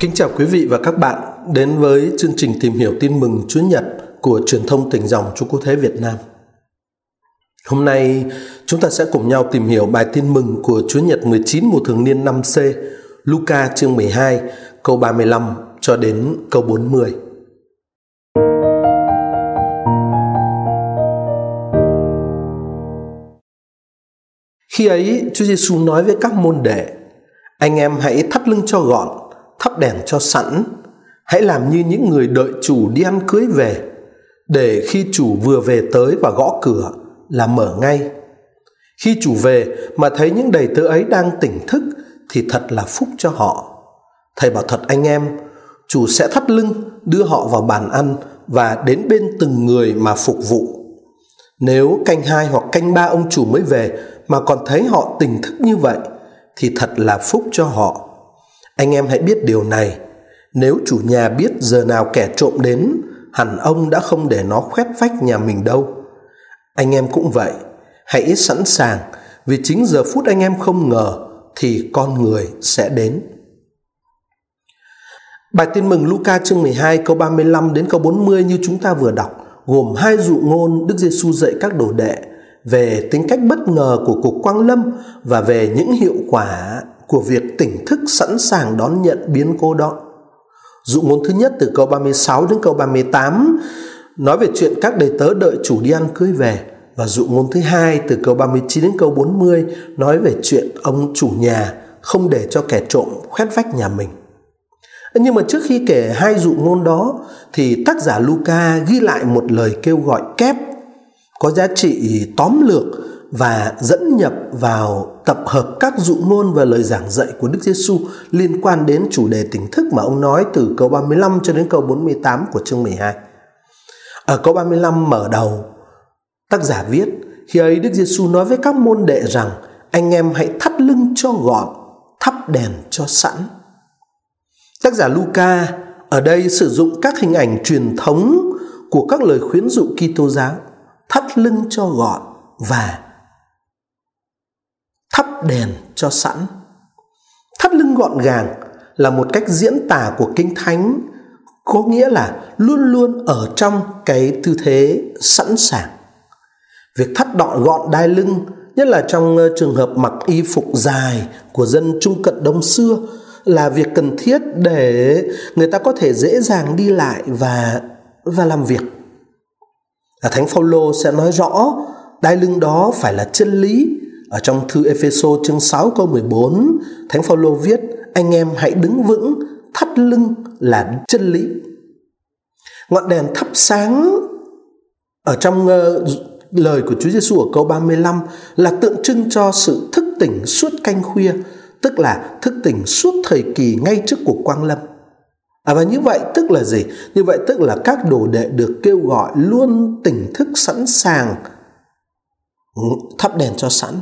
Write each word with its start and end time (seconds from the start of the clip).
Kính 0.00 0.10
chào 0.14 0.30
quý 0.36 0.44
vị 0.44 0.66
và 0.70 0.78
các 0.78 0.98
bạn 0.98 1.22
đến 1.54 1.76
với 1.78 2.12
chương 2.18 2.32
trình 2.36 2.52
tìm 2.60 2.72
hiểu 2.72 2.94
tin 3.00 3.20
mừng 3.20 3.42
Chúa 3.48 3.60
Nhật 3.60 3.84
của 4.20 4.40
truyền 4.46 4.66
thông 4.66 4.90
tỉnh 4.90 5.08
dòng 5.08 5.32
Chúa 5.36 5.46
Quốc 5.46 5.60
Thế 5.64 5.76
Việt 5.76 6.00
Nam. 6.00 6.14
Hôm 7.66 7.84
nay 7.84 8.24
chúng 8.66 8.80
ta 8.80 8.90
sẽ 8.90 9.04
cùng 9.12 9.28
nhau 9.28 9.48
tìm 9.52 9.66
hiểu 9.66 9.86
bài 9.86 10.06
tin 10.12 10.32
mừng 10.32 10.62
của 10.62 10.82
Chúa 10.88 11.00
Nhật 11.00 11.26
19 11.26 11.64
mùa 11.66 11.78
thường 11.84 12.04
niên 12.04 12.24
năm 12.24 12.42
C, 12.42 12.58
Luca 13.24 13.68
chương 13.76 13.96
12, 13.96 14.40
câu 14.82 14.96
35 14.96 15.54
cho 15.80 15.96
đến 15.96 16.36
câu 16.50 16.62
40. 16.62 17.14
Khi 24.72 24.86
ấy, 24.86 25.30
Chúa 25.34 25.44
Giêsu 25.44 25.78
nói 25.78 26.02
với 26.04 26.16
các 26.20 26.32
môn 26.32 26.62
đệ: 26.62 26.86
Anh 27.58 27.76
em 27.76 27.96
hãy 28.00 28.22
thắt 28.30 28.48
lưng 28.48 28.62
cho 28.66 28.80
gọn, 28.80 29.29
thắp 29.60 29.78
đèn 29.78 29.94
cho 30.06 30.18
sẵn, 30.18 30.64
hãy 31.24 31.42
làm 31.42 31.70
như 31.70 31.84
những 31.86 32.10
người 32.10 32.26
đợi 32.26 32.50
chủ 32.62 32.90
đi 32.90 33.02
ăn 33.02 33.20
cưới 33.26 33.46
về, 33.46 33.80
để 34.48 34.84
khi 34.88 35.06
chủ 35.12 35.36
vừa 35.42 35.60
về 35.60 35.82
tới 35.92 36.16
và 36.22 36.30
gõ 36.30 36.58
cửa 36.62 36.90
là 37.28 37.46
mở 37.46 37.76
ngay. 37.80 38.10
Khi 39.04 39.16
chủ 39.20 39.34
về 39.42 39.76
mà 39.96 40.08
thấy 40.08 40.30
những 40.30 40.50
đầy 40.50 40.68
tớ 40.76 40.86
ấy 40.86 41.04
đang 41.04 41.30
tỉnh 41.40 41.58
thức 41.68 41.82
thì 42.30 42.46
thật 42.50 42.72
là 42.72 42.82
phúc 42.82 43.08
cho 43.18 43.30
họ. 43.30 43.76
Thầy 44.36 44.50
bảo 44.50 44.62
thật 44.68 44.80
anh 44.88 45.06
em, 45.06 45.38
chủ 45.88 46.06
sẽ 46.06 46.28
thắt 46.28 46.50
lưng 46.50 46.72
đưa 47.04 47.22
họ 47.22 47.46
vào 47.46 47.62
bàn 47.62 47.90
ăn 47.90 48.16
và 48.46 48.82
đến 48.86 49.08
bên 49.08 49.30
từng 49.40 49.66
người 49.66 49.94
mà 49.94 50.14
phục 50.14 50.36
vụ. 50.48 50.62
Nếu 51.60 51.98
canh 52.06 52.22
hai 52.22 52.46
hoặc 52.46 52.64
canh 52.72 52.94
ba 52.94 53.04
ông 53.04 53.30
chủ 53.30 53.44
mới 53.44 53.62
về 53.62 53.98
mà 54.28 54.40
còn 54.40 54.58
thấy 54.66 54.82
họ 54.82 55.16
tỉnh 55.20 55.42
thức 55.42 55.54
như 55.60 55.76
vậy 55.76 55.98
thì 56.56 56.72
thật 56.76 56.90
là 56.96 57.18
phúc 57.18 57.44
cho 57.52 57.64
họ. 57.64 58.09
Anh 58.80 58.94
em 58.94 59.06
hãy 59.06 59.18
biết 59.18 59.44
điều 59.44 59.62
này, 59.62 59.98
nếu 60.54 60.78
chủ 60.86 60.98
nhà 61.04 61.28
biết 61.28 61.50
giờ 61.58 61.84
nào 61.84 62.10
kẻ 62.12 62.28
trộm 62.36 62.52
đến, 62.60 62.96
hẳn 63.32 63.58
ông 63.58 63.90
đã 63.90 64.00
không 64.00 64.28
để 64.28 64.42
nó 64.42 64.60
khoét 64.60 64.86
vách 64.98 65.22
nhà 65.22 65.38
mình 65.38 65.64
đâu. 65.64 65.94
Anh 66.74 66.94
em 66.94 67.08
cũng 67.12 67.30
vậy, 67.30 67.52
hãy 68.06 68.36
sẵn 68.36 68.64
sàng, 68.64 68.98
vì 69.46 69.60
chính 69.64 69.86
giờ 69.86 70.02
phút 70.04 70.26
anh 70.26 70.40
em 70.40 70.58
không 70.58 70.88
ngờ 70.88 71.18
thì 71.56 71.90
con 71.92 72.22
người 72.24 72.48
sẽ 72.60 72.88
đến. 72.88 73.22
Bài 75.52 75.66
tin 75.74 75.88
mừng 75.88 76.06
Luca 76.06 76.38
chương 76.38 76.62
12 76.62 76.98
câu 76.98 77.16
35 77.16 77.74
đến 77.74 77.86
câu 77.88 78.00
40 78.00 78.44
như 78.44 78.58
chúng 78.62 78.78
ta 78.78 78.94
vừa 78.94 79.12
đọc 79.12 79.46
gồm 79.66 79.94
hai 79.96 80.16
dụ 80.16 80.40
ngôn 80.42 80.86
Đức 80.86 80.98
Giêsu 80.98 81.32
dạy 81.32 81.52
các 81.60 81.76
đồ 81.76 81.92
đệ 81.92 82.16
về 82.64 83.08
tính 83.10 83.28
cách 83.28 83.40
bất 83.42 83.68
ngờ 83.68 83.98
của 84.06 84.20
cuộc 84.22 84.40
quang 84.42 84.66
lâm 84.66 84.92
và 85.24 85.40
về 85.40 85.72
những 85.76 85.92
hiệu 85.92 86.14
quả 86.30 86.82
của 87.10 87.20
việc 87.20 87.42
tỉnh 87.58 87.84
thức 87.86 88.00
sẵn 88.08 88.38
sàng 88.38 88.76
đón 88.76 89.02
nhận 89.02 89.18
biến 89.32 89.56
cố 89.60 89.74
đó. 89.74 90.00
Dụ 90.84 91.02
ngôn 91.02 91.22
thứ 91.24 91.34
nhất 91.34 91.52
từ 91.60 91.70
câu 91.74 91.86
36 91.86 92.46
đến 92.46 92.58
câu 92.62 92.74
38 92.74 93.60
nói 94.16 94.38
về 94.38 94.46
chuyện 94.54 94.72
các 94.82 94.98
đầy 94.98 95.12
tớ 95.18 95.34
đợi 95.34 95.56
chủ 95.64 95.80
đi 95.80 95.90
ăn 95.90 96.08
cưới 96.14 96.32
về 96.32 96.60
và 96.96 97.06
dụ 97.06 97.26
ngôn 97.26 97.50
thứ 97.52 97.60
hai 97.60 98.00
từ 98.08 98.18
câu 98.22 98.34
39 98.34 98.84
đến 98.84 98.92
câu 98.98 99.10
40 99.10 99.64
nói 99.96 100.18
về 100.18 100.34
chuyện 100.42 100.68
ông 100.82 101.12
chủ 101.14 101.30
nhà 101.38 101.74
không 102.00 102.30
để 102.30 102.46
cho 102.50 102.62
kẻ 102.68 102.82
trộm 102.88 103.08
khoét 103.28 103.54
vách 103.54 103.74
nhà 103.74 103.88
mình. 103.88 104.08
Nhưng 105.14 105.34
mà 105.34 105.42
trước 105.48 105.60
khi 105.64 105.84
kể 105.86 106.12
hai 106.16 106.38
dụ 106.38 106.52
ngôn 106.52 106.84
đó, 106.84 107.20
thì 107.52 107.84
tác 107.84 108.02
giả 108.02 108.18
Luca 108.18 108.78
ghi 108.88 109.00
lại 109.00 109.24
một 109.24 109.52
lời 109.52 109.76
kêu 109.82 109.96
gọi 109.96 110.22
kép 110.36 110.56
có 111.40 111.50
giá 111.50 111.66
trị 111.66 112.22
tóm 112.36 112.66
lược 112.66 112.84
và 113.30 113.72
dẫn 113.80 114.16
nhập 114.16 114.32
vào 114.52 115.16
tập 115.24 115.38
hợp 115.46 115.76
các 115.80 115.94
dụ 115.98 116.16
ngôn 116.16 116.54
và 116.54 116.64
lời 116.64 116.82
giảng 116.82 117.10
dạy 117.10 117.28
của 117.40 117.48
Đức 117.48 117.58
Giêsu 117.62 117.98
liên 118.30 118.60
quan 118.62 118.86
đến 118.86 119.06
chủ 119.10 119.28
đề 119.28 119.46
tỉnh 119.52 119.70
thức 119.72 119.92
mà 119.92 120.02
ông 120.02 120.20
nói 120.20 120.46
từ 120.52 120.74
câu 120.76 120.88
35 120.88 121.38
cho 121.42 121.52
đến 121.52 121.68
câu 121.68 121.80
48 121.80 122.44
của 122.52 122.60
chương 122.64 122.82
12. 122.82 123.14
Ở 124.26 124.36
câu 124.36 124.54
35 124.54 125.10
mở 125.10 125.28
đầu, 125.32 125.64
tác 126.50 126.62
giả 126.62 126.84
viết, 126.90 127.08
khi 127.48 127.60
ấy 127.60 127.76
Đức 127.76 127.92
Giêsu 127.92 128.28
nói 128.28 128.44
với 128.44 128.56
các 128.56 128.74
môn 128.74 129.06
đệ 129.06 129.22
rằng 129.26 129.50
anh 129.90 130.14
em 130.14 130.32
hãy 130.34 130.50
thắt 130.60 130.80
lưng 130.80 131.12
cho 131.16 131.32
gọn, 131.32 131.68
thắp 132.20 132.48
đèn 132.48 132.70
cho 132.90 133.04
sẵn. 133.06 133.34
Tác 134.82 134.94
giả 134.94 135.08
Luca 135.08 135.72
ở 136.08 136.20
đây 136.20 136.48
sử 136.48 136.68
dụng 136.68 137.00
các 137.00 137.18
hình 137.18 137.34
ảnh 137.34 137.58
truyền 137.64 137.96
thống 137.96 138.50
của 138.90 139.06
các 139.06 139.22
lời 139.22 139.40
khuyến 139.40 139.68
dụ 139.68 139.86
Kitô 139.96 140.28
giáo, 140.28 140.52
thắt 141.08 141.38
lưng 141.38 141.64
cho 141.70 141.86
gọn 141.86 142.20
và 142.68 142.98
thắp 145.12 145.26
đèn 145.46 145.68
cho 145.94 146.10
sẵn. 146.10 146.36
Thắt 147.58 147.74
lưng 147.74 147.94
gọn 147.94 148.18
gàng 148.18 148.54
là 148.96 149.10
một 149.10 149.26
cách 149.32 149.48
diễn 149.48 149.88
tả 149.88 150.14
của 150.18 150.30
Kinh 150.36 150.54
Thánh 150.54 151.00
có 151.64 151.82
nghĩa 151.82 152.08
là 152.08 152.36
luôn 152.56 152.80
luôn 152.80 153.26
ở 153.26 153.48
trong 153.56 153.80
cái 154.06 154.40
tư 154.42 154.56
thế 154.64 155.02
sẵn 155.20 155.56
sàng. 155.56 155.88
Việc 156.98 157.08
thắt 157.16 157.36
đọn 157.36 157.64
gọn 157.64 157.90
đai 157.90 158.08
lưng, 158.08 158.40
nhất 158.76 158.88
là 158.88 159.04
trong 159.08 159.36
ờ, 159.36 159.52
trường 159.56 159.74
hợp 159.74 159.90
mặc 159.96 160.12
y 160.26 160.42
phục 160.42 160.64
dài 160.74 161.28
của 161.52 161.66
dân 161.66 161.98
Trung 162.00 162.22
Cận 162.22 162.42
Đông 162.42 162.62
xưa 162.62 162.96
là 163.44 163.68
việc 163.68 163.88
cần 163.94 164.16
thiết 164.18 164.38
để 164.56 165.22
người 165.54 165.70
ta 165.70 165.78
có 165.78 165.92
thể 165.92 166.14
dễ 166.14 166.40
dàng 166.40 166.76
đi 166.76 166.90
lại 166.90 167.22
và 167.26 167.80
và 168.24 168.44
làm 168.44 168.64
việc. 168.64 168.82
Thánh 170.22 170.46
Phaolô 170.46 170.92
sẽ 171.04 171.12
nói 171.12 171.32
rõ 171.32 171.76
đai 172.22 172.36
lưng 172.36 172.60
đó 172.60 172.92
phải 172.94 173.14
là 173.14 173.24
chân 173.24 173.60
lý 173.60 173.89
ở 174.30 174.38
trong 174.38 174.68
thư 174.68 174.84
Epheso 174.84 175.28
chương 175.44 175.60
6 175.60 175.90
câu 175.90 176.06
14, 176.06 176.78
Thánh 177.08 177.22
Phaolô 177.22 177.54
viết: 177.54 177.80
"Anh 178.14 178.34
em 178.34 178.48
hãy 178.56 178.70
đứng 178.70 179.02
vững, 179.02 179.40
thắt 179.74 179.98
lưng 179.98 180.34
là 180.60 181.00
chân 181.08 181.32
lý." 181.32 181.48
Ngọn 182.90 183.08
đèn 183.08 183.26
thắp 183.34 183.48
sáng 183.54 184.20
ở 185.22 185.36
trong 185.40 185.66
uh, 185.66 186.08
lời 186.50 186.82
của 186.82 186.94
Chúa 187.00 187.10
Giêsu 187.10 187.40
ở 187.40 187.46
câu 187.52 187.64
35 187.64 188.20
là 188.56 188.70
tượng 188.70 189.02
trưng 189.02 189.30
cho 189.30 189.52
sự 189.52 189.88
thức 189.92 190.04
tỉnh 190.20 190.46
suốt 190.46 190.72
canh 190.84 191.02
khuya, 191.02 191.32
tức 191.82 191.98
là 191.98 192.38
thức 192.42 192.54
tỉnh 192.64 192.86
suốt 192.86 193.14
thời 193.24 193.44
kỳ 193.54 193.78
ngay 193.82 194.02
trước 194.06 194.16
cuộc 194.24 194.36
quang 194.44 194.64
lâm. 194.64 194.78
À 195.64 195.74
và 195.74 195.82
như 195.82 196.00
vậy 196.00 196.20
tức 196.34 196.50
là 196.50 196.64
gì? 196.64 196.84
Như 197.14 197.24
vậy 197.24 197.38
tức 197.46 197.60
là 197.60 197.76
các 197.84 197.98
đồ 198.10 198.26
đệ 198.26 198.48
được 198.48 198.80
kêu 198.82 199.00
gọi 199.06 199.32
luôn 199.36 200.00
tỉnh 200.04 200.30
thức 200.34 200.48
sẵn 200.54 200.86
sàng 200.86 201.34
ừ, 202.74 202.82
thắp 203.18 203.36
đèn 203.36 203.52
cho 203.56 203.68
sẵn 203.68 203.94